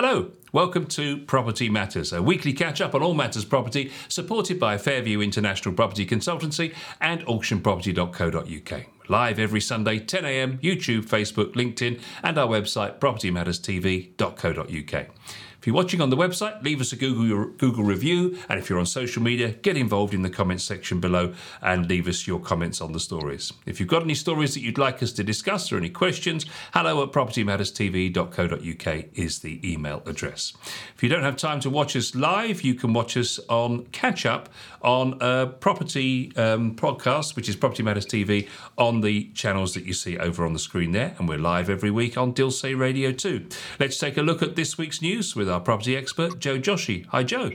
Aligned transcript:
Hello, 0.00 0.30
welcome 0.52 0.86
to 0.86 1.16
Property 1.16 1.68
Matters, 1.68 2.12
a 2.12 2.22
weekly 2.22 2.52
catch 2.52 2.80
up 2.80 2.94
on 2.94 3.02
all 3.02 3.14
matters 3.14 3.44
property, 3.44 3.90
supported 4.06 4.60
by 4.60 4.78
Fairview 4.78 5.20
International 5.20 5.74
Property 5.74 6.06
Consultancy 6.06 6.72
and 7.00 7.22
auctionproperty.co.uk. 7.22 8.86
Live 9.08 9.40
every 9.40 9.60
Sunday, 9.60 9.98
10am, 9.98 10.60
YouTube, 10.60 11.04
Facebook, 11.04 11.54
LinkedIn, 11.54 12.00
and 12.22 12.38
our 12.38 12.46
website, 12.46 13.00
propertymatterstv.co.uk. 13.00 15.06
You're 15.68 15.74
watching 15.74 16.00
on 16.00 16.08
the 16.08 16.16
website, 16.16 16.62
leave 16.62 16.80
us 16.80 16.94
a 16.94 16.96
Google 16.96 17.44
Google 17.58 17.84
review, 17.84 18.38
and 18.48 18.58
if 18.58 18.70
you're 18.70 18.78
on 18.78 18.86
social 18.86 19.22
media, 19.22 19.50
get 19.50 19.76
involved 19.76 20.14
in 20.14 20.22
the 20.22 20.30
comments 20.30 20.64
section 20.64 20.98
below 20.98 21.34
and 21.60 21.86
leave 21.86 22.08
us 22.08 22.26
your 22.26 22.40
comments 22.40 22.80
on 22.80 22.92
the 22.92 23.00
stories. 23.00 23.52
If 23.66 23.78
you've 23.78 23.90
got 23.90 24.02
any 24.02 24.14
stories 24.14 24.54
that 24.54 24.62
you'd 24.62 24.78
like 24.78 25.02
us 25.02 25.12
to 25.12 25.22
discuss 25.22 25.70
or 25.70 25.76
any 25.76 25.90
questions, 25.90 26.46
hello 26.72 27.02
at 27.02 27.12
propertymatterstv.co.uk 27.12 29.04
is 29.12 29.40
the 29.40 29.70
email 29.70 30.02
address. 30.06 30.54
If 30.96 31.02
you 31.02 31.10
don't 31.10 31.22
have 31.22 31.36
time 31.36 31.60
to 31.60 31.68
watch 31.68 31.94
us 31.96 32.14
live, 32.14 32.62
you 32.62 32.72
can 32.74 32.94
watch 32.94 33.18
us 33.18 33.38
on 33.50 33.84
catch 33.88 34.24
up 34.24 34.48
on 34.82 35.18
a 35.20 35.46
property 35.46 36.32
um, 36.36 36.74
podcast, 36.76 37.36
which 37.36 37.48
is 37.48 37.56
Property 37.56 37.82
Matters 37.82 38.06
TV, 38.06 38.48
on 38.76 39.00
the 39.00 39.30
channels 39.34 39.74
that 39.74 39.84
you 39.84 39.92
see 39.92 40.18
over 40.18 40.44
on 40.44 40.52
the 40.52 40.58
screen 40.58 40.92
there, 40.92 41.14
and 41.18 41.28
we're 41.28 41.38
live 41.38 41.70
every 41.70 41.90
week 41.90 42.16
on 42.16 42.32
Dilsey 42.32 42.78
Radio 42.78 43.12
too. 43.12 43.46
Let's 43.78 43.98
take 43.98 44.16
a 44.16 44.22
look 44.22 44.42
at 44.42 44.56
this 44.56 44.78
week's 44.78 45.02
news 45.02 45.36
with 45.36 45.48
our 45.48 45.60
property 45.60 45.96
expert, 45.96 46.38
Joe 46.38 46.58
Joshi. 46.58 47.06
Hi, 47.06 47.22
Joe. 47.22 47.52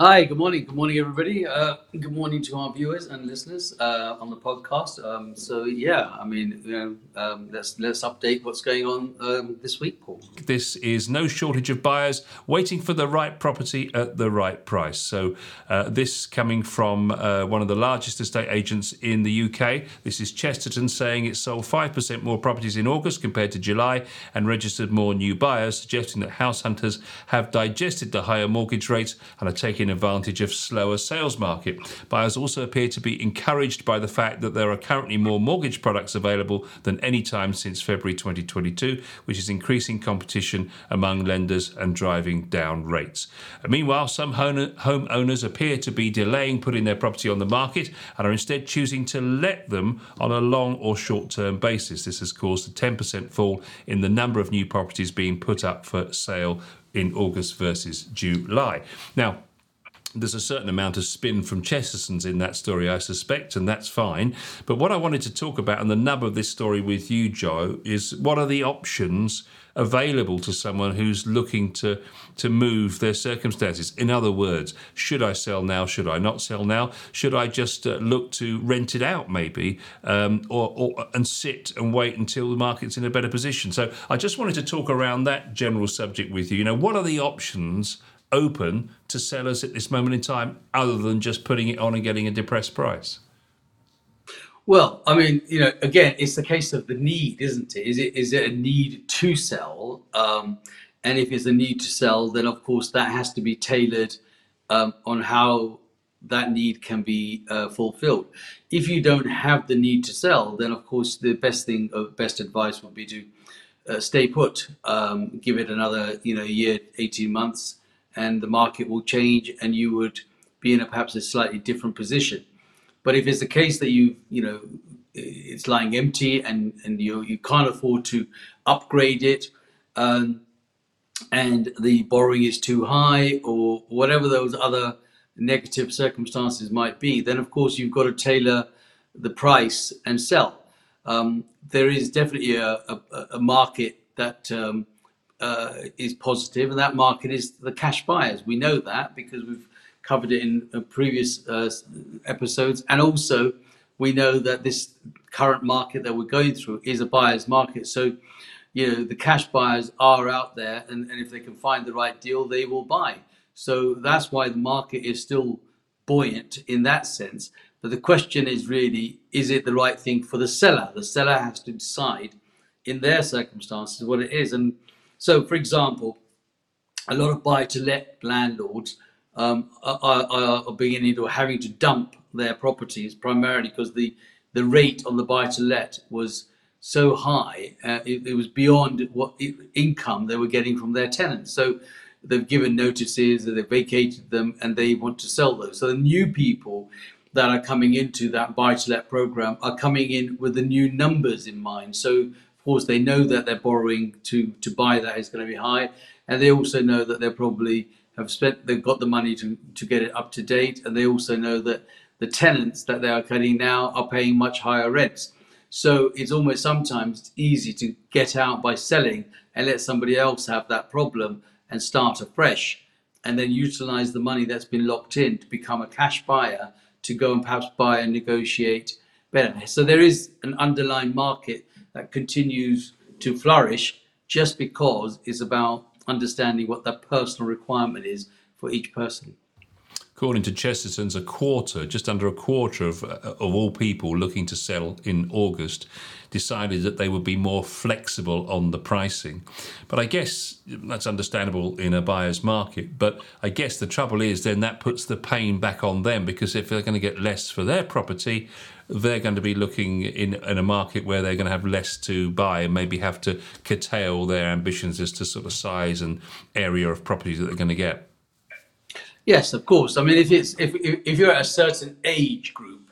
Hi, 0.00 0.24
good 0.24 0.38
morning. 0.38 0.64
Good 0.64 0.74
morning, 0.74 0.98
everybody. 0.98 1.46
Uh, 1.46 1.76
good 1.92 2.12
morning 2.12 2.42
to 2.44 2.56
our 2.56 2.72
viewers 2.72 3.08
and 3.08 3.26
listeners 3.26 3.74
uh, 3.78 4.16
on 4.18 4.30
the 4.30 4.38
podcast. 4.38 5.04
Um, 5.04 5.36
so, 5.36 5.64
yeah, 5.64 6.08
I 6.18 6.24
mean, 6.24 6.62
you 6.64 6.72
know, 6.72 6.96
um, 7.14 7.50
let's 7.52 7.78
let's 7.78 8.02
update 8.02 8.42
what's 8.42 8.62
going 8.62 8.86
on 8.86 9.14
um, 9.20 9.58
this 9.60 9.80
week, 9.80 10.00
Paul. 10.00 10.22
This 10.46 10.76
is 10.76 11.10
no 11.10 11.28
shortage 11.28 11.68
of 11.68 11.82
buyers 11.82 12.24
waiting 12.46 12.80
for 12.80 12.94
the 12.94 13.06
right 13.06 13.38
property 13.38 13.90
at 13.92 14.16
the 14.16 14.30
right 14.30 14.64
price. 14.64 14.98
So, 14.98 15.36
uh, 15.68 15.90
this 15.90 16.24
coming 16.24 16.62
from 16.62 17.10
uh, 17.10 17.44
one 17.44 17.60
of 17.60 17.68
the 17.68 17.76
largest 17.76 18.18
estate 18.18 18.48
agents 18.48 18.94
in 19.02 19.24
the 19.24 19.42
UK. 19.42 19.82
This 20.04 20.20
is 20.20 20.32
Chesterton 20.32 20.88
saying 20.88 21.26
it 21.26 21.36
sold 21.36 21.66
five 21.66 21.92
percent 21.92 22.24
more 22.24 22.38
properties 22.38 22.78
in 22.78 22.86
August 22.86 23.20
compared 23.20 23.52
to 23.52 23.58
July 23.58 24.06
and 24.34 24.48
registered 24.48 24.90
more 24.90 25.12
new 25.12 25.34
buyers, 25.34 25.78
suggesting 25.78 26.22
that 26.22 26.30
house 26.30 26.62
hunters 26.62 26.98
have 27.26 27.50
digested 27.50 28.10
the 28.10 28.22
higher 28.22 28.48
mortgage 28.48 28.88
rates 28.88 29.16
and 29.38 29.50
are 29.50 29.52
taking 29.52 29.81
advantage 29.90 30.40
of 30.40 30.52
slower 30.52 30.98
sales 30.98 31.38
market. 31.38 31.78
Buyers 32.08 32.36
also 32.36 32.62
appear 32.62 32.88
to 32.88 33.00
be 33.00 33.20
encouraged 33.22 33.84
by 33.84 33.98
the 33.98 34.08
fact 34.08 34.40
that 34.40 34.54
there 34.54 34.70
are 34.70 34.76
currently 34.76 35.16
more 35.16 35.40
mortgage 35.40 35.82
products 35.82 36.14
available 36.14 36.66
than 36.82 37.00
any 37.00 37.22
time 37.22 37.52
since 37.52 37.80
February 37.80 38.14
2022, 38.14 39.02
which 39.24 39.38
is 39.38 39.48
increasing 39.48 39.98
competition 39.98 40.70
among 40.90 41.24
lenders 41.24 41.74
and 41.76 41.94
driving 41.94 42.42
down 42.42 42.84
rates. 42.84 43.26
And 43.62 43.72
meanwhile, 43.72 44.08
some 44.08 44.32
home 44.32 45.06
owners 45.10 45.44
appear 45.44 45.76
to 45.78 45.90
be 45.90 46.10
delaying 46.10 46.60
putting 46.60 46.84
their 46.84 46.96
property 46.96 47.28
on 47.28 47.38
the 47.38 47.46
market 47.46 47.90
and 48.18 48.26
are 48.26 48.32
instead 48.32 48.66
choosing 48.66 49.04
to 49.06 49.20
let 49.20 49.70
them 49.70 50.00
on 50.20 50.32
a 50.32 50.40
long 50.40 50.76
or 50.76 50.96
short 50.96 51.30
term 51.30 51.58
basis. 51.58 52.04
This 52.04 52.20
has 52.20 52.32
caused 52.32 52.68
a 52.68 52.72
10% 52.72 53.32
fall 53.32 53.62
in 53.86 54.00
the 54.00 54.08
number 54.08 54.40
of 54.40 54.50
new 54.50 54.66
properties 54.66 55.10
being 55.10 55.38
put 55.40 55.64
up 55.64 55.86
for 55.86 56.12
sale 56.12 56.60
in 56.94 57.14
August 57.14 57.56
versus 57.56 58.02
July. 58.02 58.82
Now, 59.16 59.38
there's 60.14 60.34
a 60.34 60.40
certain 60.40 60.68
amount 60.68 60.96
of 60.96 61.04
spin 61.04 61.42
from 61.42 61.62
Chesterton's 61.62 62.24
in 62.24 62.38
that 62.38 62.56
story, 62.56 62.88
I 62.88 62.98
suspect, 62.98 63.56
and 63.56 63.68
that's 63.68 63.88
fine. 63.88 64.34
But 64.66 64.76
what 64.76 64.92
I 64.92 64.96
wanted 64.96 65.22
to 65.22 65.34
talk 65.34 65.58
about, 65.58 65.80
and 65.80 65.90
the 65.90 65.96
nub 65.96 66.22
of 66.22 66.34
this 66.34 66.48
story 66.48 66.80
with 66.80 67.10
you, 67.10 67.28
Joe, 67.28 67.80
is 67.84 68.14
what 68.16 68.38
are 68.38 68.46
the 68.46 68.62
options 68.62 69.44
available 69.74 70.38
to 70.38 70.52
someone 70.52 70.94
who's 70.96 71.26
looking 71.26 71.72
to 71.72 71.98
to 72.36 72.48
move 72.48 72.98
their 72.98 73.14
circumstances? 73.14 73.92
In 73.96 74.10
other 74.10 74.30
words, 74.30 74.74
should 74.94 75.22
I 75.22 75.32
sell 75.32 75.62
now? 75.62 75.86
Should 75.86 76.08
I 76.08 76.18
not 76.18 76.40
sell 76.40 76.64
now? 76.64 76.92
Should 77.10 77.34
I 77.34 77.46
just 77.46 77.86
uh, 77.86 77.96
look 77.96 78.32
to 78.32 78.58
rent 78.60 78.94
it 78.94 79.02
out, 79.02 79.30
maybe, 79.30 79.78
um, 80.04 80.42
or, 80.48 80.72
or 80.76 81.06
and 81.14 81.26
sit 81.26 81.72
and 81.76 81.92
wait 81.94 82.16
until 82.16 82.50
the 82.50 82.56
market's 82.56 82.96
in 82.96 83.04
a 83.04 83.10
better 83.10 83.28
position? 83.28 83.72
So 83.72 83.92
I 84.10 84.16
just 84.16 84.38
wanted 84.38 84.54
to 84.56 84.62
talk 84.62 84.90
around 84.90 85.24
that 85.24 85.54
general 85.54 85.88
subject 85.88 86.32
with 86.32 86.50
you. 86.50 86.58
You 86.58 86.64
know, 86.64 86.74
what 86.74 86.96
are 86.96 87.02
the 87.02 87.20
options? 87.20 87.98
Open 88.32 88.90
to 89.08 89.18
sellers 89.18 89.62
at 89.62 89.74
this 89.74 89.90
moment 89.90 90.14
in 90.14 90.20
time 90.20 90.58
other 90.72 90.96
than 90.96 91.20
just 91.20 91.44
putting 91.44 91.68
it 91.68 91.78
on 91.78 91.94
and 91.94 92.02
getting 92.02 92.26
a 92.26 92.30
depressed 92.30 92.74
price? 92.74 93.20
Well, 94.64 95.02
I 95.06 95.14
mean, 95.16 95.42
you 95.48 95.60
know, 95.60 95.72
again, 95.82 96.14
it's 96.18 96.36
the 96.36 96.42
case 96.42 96.72
of 96.72 96.86
the 96.86 96.94
need, 96.94 97.40
isn't 97.40 97.74
it? 97.76 97.86
Is 97.86 97.98
it 97.98 98.14
is 98.14 98.32
it 98.32 98.50
a 98.50 98.54
need 98.54 99.08
to 99.08 99.34
sell? 99.34 100.02
Um, 100.14 100.58
and 101.04 101.18
if 101.18 101.32
it's 101.32 101.46
a 101.46 101.52
need 101.52 101.80
to 101.80 101.86
sell, 101.86 102.28
then 102.30 102.46
of 102.46 102.62
course 102.62 102.92
that 102.92 103.10
has 103.10 103.32
to 103.34 103.40
be 103.40 103.56
tailored 103.56 104.16
um, 104.70 104.94
on 105.04 105.20
how 105.22 105.80
that 106.22 106.52
need 106.52 106.80
can 106.80 107.02
be 107.02 107.44
uh, 107.50 107.68
fulfilled. 107.68 108.26
If 108.70 108.88
you 108.88 109.02
don't 109.02 109.26
have 109.26 109.66
the 109.66 109.74
need 109.74 110.04
to 110.04 110.12
sell, 110.12 110.56
then 110.56 110.70
of 110.70 110.86
course 110.86 111.16
the 111.16 111.32
best 111.32 111.66
thing, 111.66 111.90
uh, 111.92 112.04
best 112.04 112.38
advice 112.38 112.84
would 112.84 112.94
be 112.94 113.06
to 113.06 113.24
uh, 113.88 113.98
stay 113.98 114.28
put, 114.28 114.68
um, 114.84 115.40
give 115.40 115.58
it 115.58 115.70
another, 115.70 116.20
you 116.22 116.36
know, 116.36 116.44
year, 116.44 116.78
eighteen 116.98 117.32
months, 117.32 117.78
and 118.16 118.42
the 118.42 118.46
market 118.46 118.88
will 118.88 119.02
change 119.02 119.50
and 119.60 119.74
you 119.74 119.94
would 119.94 120.20
be 120.60 120.72
in 120.72 120.80
a 120.80 120.86
perhaps 120.86 121.14
a 121.14 121.20
slightly 121.20 121.58
different 121.58 121.96
position. 121.96 122.44
But 123.02 123.16
if 123.16 123.26
it's 123.26 123.40
the 123.40 123.46
case 123.46 123.78
that 123.80 123.90
you, 123.90 124.16
you 124.30 124.42
know, 124.42 124.60
it's 125.14 125.66
lying 125.68 125.96
empty 125.96 126.42
and, 126.42 126.72
and 126.84 127.00
you, 127.00 127.22
you 127.22 127.38
can't 127.38 127.68
afford 127.68 128.04
to 128.06 128.26
upgrade 128.64 129.22
it, 129.22 129.46
um, 129.96 130.42
and 131.30 131.72
the 131.80 132.02
borrowing 132.04 132.44
is 132.44 132.58
too 132.58 132.84
high 132.84 133.40
or 133.44 133.82
whatever 133.88 134.28
those 134.28 134.54
other 134.54 134.96
negative 135.36 135.92
circumstances 135.92 136.70
might 136.70 136.98
be, 137.00 137.20
then 137.20 137.38
of 137.38 137.50
course 137.50 137.78
you've 137.78 137.92
got 137.92 138.04
to 138.04 138.12
tailor 138.12 138.68
the 139.14 139.30
price 139.30 139.92
and 140.06 140.20
sell. 140.20 140.62
Um, 141.04 141.44
there 141.68 141.88
is 141.88 142.10
definitely 142.10 142.56
a, 142.56 142.78
a, 142.88 143.00
a 143.32 143.40
market 143.40 143.98
that 144.16 144.50
um, 144.52 144.86
uh, 145.42 145.74
is 145.98 146.14
positive, 146.14 146.70
and 146.70 146.78
that 146.78 146.94
market 146.94 147.30
is 147.30 147.52
the 147.52 147.72
cash 147.72 148.06
buyers. 148.06 148.46
We 148.46 148.56
know 148.56 148.78
that 148.80 149.14
because 149.14 149.44
we've 149.44 149.66
covered 150.02 150.32
it 150.32 150.42
in 150.42 150.68
uh, 150.72 150.80
previous 150.80 151.46
uh, 151.48 151.70
episodes, 152.24 152.84
and 152.88 153.00
also 153.00 153.52
we 153.98 154.12
know 154.12 154.38
that 154.38 154.62
this 154.62 154.94
current 155.30 155.62
market 155.62 156.02
that 156.04 156.16
we're 156.16 156.24
going 156.24 156.54
through 156.54 156.80
is 156.84 157.00
a 157.00 157.06
buyer's 157.06 157.46
market. 157.48 157.86
So, 157.86 158.16
you 158.72 158.86
know, 158.86 159.04
the 159.04 159.14
cash 159.14 159.46
buyers 159.48 159.92
are 159.98 160.28
out 160.28 160.56
there, 160.56 160.84
and, 160.88 161.10
and 161.10 161.20
if 161.20 161.30
they 161.30 161.40
can 161.40 161.56
find 161.56 161.84
the 161.84 161.92
right 161.92 162.18
deal, 162.20 162.46
they 162.46 162.64
will 162.64 162.84
buy. 162.84 163.16
So 163.54 163.94
that's 163.94 164.32
why 164.32 164.48
the 164.48 164.56
market 164.56 165.06
is 165.06 165.22
still 165.22 165.60
buoyant 166.06 166.58
in 166.66 166.82
that 166.84 167.06
sense. 167.06 167.50
But 167.80 167.90
the 167.90 167.96
question 168.10 168.46
is 168.46 168.68
really, 168.68 169.18
is 169.32 169.50
it 169.50 169.64
the 169.64 169.74
right 169.74 169.98
thing 169.98 170.22
for 170.22 170.38
the 170.38 170.48
seller? 170.48 170.90
The 170.94 171.04
seller 171.04 171.38
has 171.38 171.60
to 171.60 171.72
decide 171.72 172.34
in 172.84 173.00
their 173.00 173.22
circumstances 173.22 174.06
what 174.06 174.20
it 174.20 174.32
is. 174.32 174.52
And 174.52 174.74
so, 175.22 175.44
for 175.44 175.54
example, 175.54 176.18
a 177.06 177.14
lot 177.14 177.30
of 177.30 177.44
buy-to-let 177.44 178.18
landlords 178.24 178.96
um, 179.36 179.70
are, 179.84 180.26
are, 180.28 180.72
beginning 180.72 181.14
to 181.14 181.26
having 181.26 181.60
to 181.60 181.68
dump 181.68 182.16
their 182.34 182.54
properties 182.54 183.14
primarily 183.14 183.68
because 183.68 183.94
the 183.94 184.16
the 184.52 184.64
rate 184.64 185.04
on 185.06 185.16
the 185.16 185.22
buy-to-let 185.22 186.00
was 186.10 186.48
so 186.80 187.14
high, 187.14 187.76
uh, 187.84 188.00
it, 188.04 188.26
it, 188.26 188.34
was 188.34 188.48
beyond 188.48 189.08
what 189.12 189.40
income 189.74 190.26
they 190.26 190.34
were 190.34 190.48
getting 190.48 190.76
from 190.76 190.92
their 190.92 191.08
tenants. 191.08 191.52
So 191.52 191.78
they've 192.24 192.48
given 192.48 192.74
notices, 192.74 193.44
they've 193.44 193.68
vacated 193.68 194.28
them, 194.30 194.56
and 194.60 194.74
they 194.74 194.96
want 194.96 195.20
to 195.20 195.28
sell 195.28 195.54
those. 195.54 195.78
So 195.78 195.86
the 195.86 195.94
new 195.94 196.32
people 196.32 196.90
that 197.32 197.48
are 197.48 197.60
coming 197.60 197.94
into 197.94 198.28
that 198.30 198.56
buy-to-let 198.56 199.08
program 199.08 199.56
are 199.62 199.76
coming 199.76 200.10
in 200.10 200.36
with 200.40 200.56
the 200.56 200.62
new 200.62 200.90
numbers 200.90 201.46
in 201.46 201.58
mind. 201.58 201.94
So 201.94 202.32
course, 202.64 202.86
they 202.86 202.98
know 202.98 203.24
that 203.24 203.46
their 203.46 203.58
borrowing 203.58 204.16
to 204.24 204.52
to 204.60 204.70
buy 204.70 204.98
that 205.00 205.18
is 205.18 205.28
going 205.28 205.44
to 205.46 205.50
be 205.50 205.58
high, 205.58 205.90
and 206.28 206.40
they 206.40 206.50
also 206.50 206.80
know 206.82 207.04
that 207.04 207.20
they 207.20 207.30
probably 207.30 207.88
have 208.16 208.30
spent 208.30 208.66
they've 208.66 208.82
got 208.82 209.00
the 209.00 209.06
money 209.06 209.34
to 209.36 209.56
to 209.74 209.86
get 209.86 210.02
it 210.02 210.14
up 210.14 210.32
to 210.32 210.42
date, 210.42 210.82
and 210.84 210.96
they 210.96 211.06
also 211.06 211.36
know 211.36 211.60
that 211.60 211.86
the 212.18 212.26
tenants 212.26 212.84
that 212.84 213.02
they 213.02 213.08
are 213.08 213.22
getting 213.22 213.56
now 213.56 213.90
are 213.90 214.08
paying 214.08 214.36
much 214.36 214.60
higher 214.60 214.90
rents. 214.90 215.32
So 215.70 216.12
it's 216.14 216.30
almost 216.30 216.62
sometimes 216.62 217.32
easy 217.34 217.72
to 217.74 217.94
get 218.10 218.36
out 218.36 218.62
by 218.62 218.74
selling 218.74 219.24
and 219.54 219.66
let 219.66 219.80
somebody 219.80 220.16
else 220.16 220.46
have 220.46 220.68
that 220.68 220.90
problem 220.90 221.42
and 221.70 221.82
start 221.82 222.20
afresh, 222.20 222.84
and 223.24 223.38
then 223.38 223.50
utilize 223.50 224.12
the 224.12 224.20
money 224.20 224.44
that's 224.44 224.66
been 224.66 224.86
locked 224.86 225.16
in 225.16 225.38
to 225.38 225.46
become 225.46 225.80
a 225.80 225.86
cash 225.86 226.26
buyer 226.26 226.72
to 227.02 227.14
go 227.14 227.32
and 227.32 227.42
perhaps 227.42 227.66
buy 227.76 228.00
and 228.00 228.12
negotiate 228.12 228.98
better. 229.32 229.66
So 229.66 229.82
there 229.82 230.00
is 230.00 230.30
an 230.42 230.54
underlying 230.58 231.14
market 231.14 231.66
that 231.94 232.12
continues 232.12 232.94
to 233.20 233.36
flourish 233.36 234.00
just 234.28 234.58
because 234.58 235.18
it's 235.24 235.40
about 235.40 235.86
understanding 236.08 236.66
what 236.66 236.84
that 236.84 237.02
personal 237.02 237.48
requirement 237.48 238.06
is 238.06 238.28
for 238.56 238.70
each 238.70 238.92
person. 238.92 239.36
according 240.22 240.42
to 240.44 240.52
Chesterton's, 240.52 241.16
a 241.16 241.20
quarter, 241.20 241.84
just 241.84 242.08
under 242.08 242.28
a 242.28 242.32
quarter 242.32 242.86
of, 242.86 243.02
uh, 243.02 243.34
of 243.40 243.54
all 243.56 243.72
people 243.72 244.16
looking 244.16 244.46
to 244.46 244.54
sell 244.54 244.96
in 245.02 245.28
August 245.32 245.88
decided 246.30 246.84
that 246.84 246.96
they 246.96 247.08
would 247.08 247.24
be 247.24 247.36
more 247.36 247.64
flexible 247.64 248.48
on 248.48 248.70
the 248.70 248.78
pricing. 248.78 249.42
But 249.88 249.98
I 249.98 250.04
guess 250.04 250.60
that's 250.64 251.08
understandable 251.08 251.76
in 251.80 251.92
a 251.92 252.00
buyer's 252.00 252.44
market. 252.44 252.98
But 253.00 253.20
I 253.42 253.48
guess 253.48 253.78
the 253.78 253.86
trouble 253.88 254.22
is 254.22 254.44
then 254.44 254.60
that 254.60 254.78
puts 254.78 255.04
the 255.04 255.16
pain 255.16 255.58
back 255.58 255.82
on 255.82 256.02
them 256.02 256.24
because 256.24 256.54
if 256.54 256.68
they're 256.68 256.82
going 256.82 256.94
to 256.94 257.00
get 257.00 257.20
less 257.20 257.50
for 257.50 257.64
their 257.64 257.82
property, 257.82 258.48
they're 258.94 259.20
going 259.20 259.34
to 259.34 259.40
be 259.40 259.54
looking 259.54 260.02
in, 260.02 260.34
in 260.34 260.58
a 260.58 260.62
market 260.62 261.04
where 261.04 261.22
they're 261.22 261.36
going 261.36 261.46
to 261.46 261.52
have 261.52 261.64
less 261.64 261.96
to 261.96 262.30
buy 262.30 262.60
and 262.60 262.74
maybe 262.74 262.98
have 262.98 263.20
to 263.22 263.40
curtail 263.64 264.26
their 264.26 264.46
ambitions 264.46 265.00
as 265.00 265.12
to 265.12 265.24
sort 265.24 265.46
of 265.46 265.52
size 265.52 266.02
and 266.02 266.20
area 266.54 266.88
of 266.88 267.04
properties 267.04 267.38
that 267.38 267.46
they're 267.46 267.56
going 267.56 267.68
to 267.68 267.74
get. 267.74 268.08
Yes, 269.24 269.52
of 269.52 269.64
course. 269.66 269.96
I 269.96 270.02
mean, 270.02 270.18
if 270.18 270.32
it's 270.32 270.54
if 270.58 270.74
if 270.74 271.18
you're 271.18 271.32
at 271.32 271.42
a 271.42 271.44
certain 271.44 271.96
age 272.04 272.52
group 272.54 272.90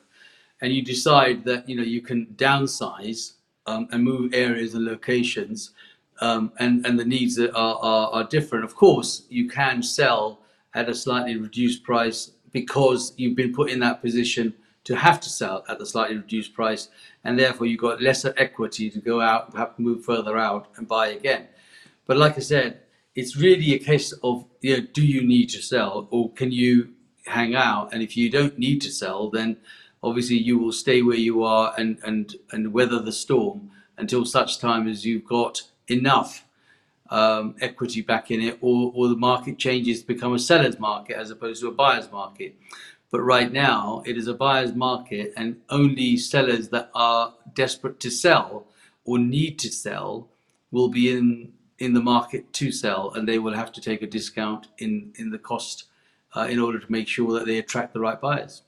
and 0.60 0.72
you 0.72 0.82
decide 0.82 1.44
that 1.44 1.68
you 1.68 1.76
know 1.76 1.82
you 1.82 2.00
can 2.00 2.26
downsize 2.36 3.32
um, 3.66 3.88
and 3.90 4.04
move 4.04 4.32
areas 4.32 4.74
and 4.74 4.84
locations, 4.84 5.72
um, 6.20 6.52
and 6.58 6.86
and 6.86 6.98
the 6.98 7.04
needs 7.04 7.38
are, 7.38 7.50
are 7.52 8.10
are 8.12 8.24
different, 8.24 8.64
of 8.64 8.76
course 8.76 9.24
you 9.28 9.48
can 9.48 9.82
sell 9.82 10.40
at 10.74 10.88
a 10.88 10.94
slightly 10.94 11.36
reduced 11.36 11.82
price 11.82 12.30
because 12.52 13.12
you've 13.16 13.36
been 13.36 13.52
put 13.52 13.70
in 13.70 13.80
that 13.80 14.00
position 14.00 14.54
to 14.84 14.96
have 14.96 15.20
to 15.20 15.28
sell 15.28 15.64
at 15.68 15.78
the 15.78 15.86
slightly 15.86 16.16
reduced 16.16 16.54
price, 16.54 16.88
and 17.24 17.38
therefore 17.38 17.66
you've 17.66 17.80
got 17.80 18.02
lesser 18.02 18.34
equity 18.36 18.90
to 18.90 19.00
go 19.00 19.20
out, 19.20 19.54
have 19.56 19.76
to 19.76 19.82
move 19.82 20.04
further 20.04 20.38
out 20.38 20.68
and 20.76 20.88
buy 20.88 21.08
again. 21.08 21.48
But 22.06 22.16
like 22.16 22.36
I 22.36 22.40
said, 22.40 22.80
it's 23.14 23.36
really 23.36 23.74
a 23.74 23.78
case 23.78 24.12
of 24.22 24.46
you 24.60 24.76
know, 24.76 24.86
do 24.92 25.04
you 25.04 25.22
need 25.22 25.50
to 25.50 25.62
sell 25.62 26.08
or 26.10 26.32
can 26.32 26.52
you 26.52 26.90
hang 27.26 27.54
out? 27.54 27.92
And 27.92 28.02
if 28.02 28.16
you 28.16 28.30
don't 28.30 28.58
need 28.58 28.80
to 28.82 28.90
sell, 28.90 29.30
then 29.30 29.58
obviously 30.02 30.36
you 30.36 30.58
will 30.58 30.72
stay 30.72 31.02
where 31.02 31.16
you 31.16 31.42
are 31.42 31.74
and 31.76 31.98
and 32.04 32.36
and 32.52 32.72
weather 32.72 33.00
the 33.00 33.12
storm 33.12 33.70
until 33.98 34.24
such 34.24 34.58
time 34.58 34.88
as 34.88 35.04
you've 35.04 35.26
got 35.26 35.62
enough 35.88 36.46
um, 37.10 37.56
equity 37.60 38.00
back 38.00 38.30
in 38.30 38.40
it, 38.40 38.58
or 38.60 38.92
or 38.94 39.08
the 39.08 39.16
market 39.16 39.58
changes 39.58 40.00
to 40.00 40.06
become 40.06 40.32
a 40.34 40.38
seller's 40.38 40.78
market 40.78 41.16
as 41.16 41.30
opposed 41.30 41.60
to 41.60 41.68
a 41.68 41.72
buyer's 41.72 42.10
market. 42.10 42.56
But 43.10 43.22
right 43.22 43.52
now, 43.52 44.02
it 44.06 44.16
is 44.16 44.28
a 44.28 44.34
buyer's 44.34 44.74
market, 44.74 45.32
and 45.36 45.56
only 45.68 46.16
sellers 46.16 46.68
that 46.68 46.90
are 46.94 47.34
desperate 47.54 47.98
to 48.00 48.10
sell 48.10 48.66
or 49.04 49.18
need 49.18 49.58
to 49.60 49.68
sell 49.72 50.28
will 50.70 50.88
be 50.88 51.10
in 51.10 51.52
in 51.78 51.94
the 51.94 52.00
market 52.00 52.52
to 52.52 52.70
sell, 52.70 53.10
and 53.14 53.26
they 53.26 53.38
will 53.38 53.54
have 53.54 53.72
to 53.72 53.80
take 53.80 54.02
a 54.02 54.06
discount 54.06 54.68
in 54.78 55.12
in 55.16 55.30
the 55.30 55.38
cost 55.38 55.84
uh, 56.36 56.46
in 56.48 56.60
order 56.60 56.78
to 56.78 56.92
make 56.92 57.08
sure 57.08 57.32
that 57.32 57.46
they 57.46 57.58
attract 57.58 57.92
the 57.94 58.00
right 58.00 58.20
buyers. 58.20 58.62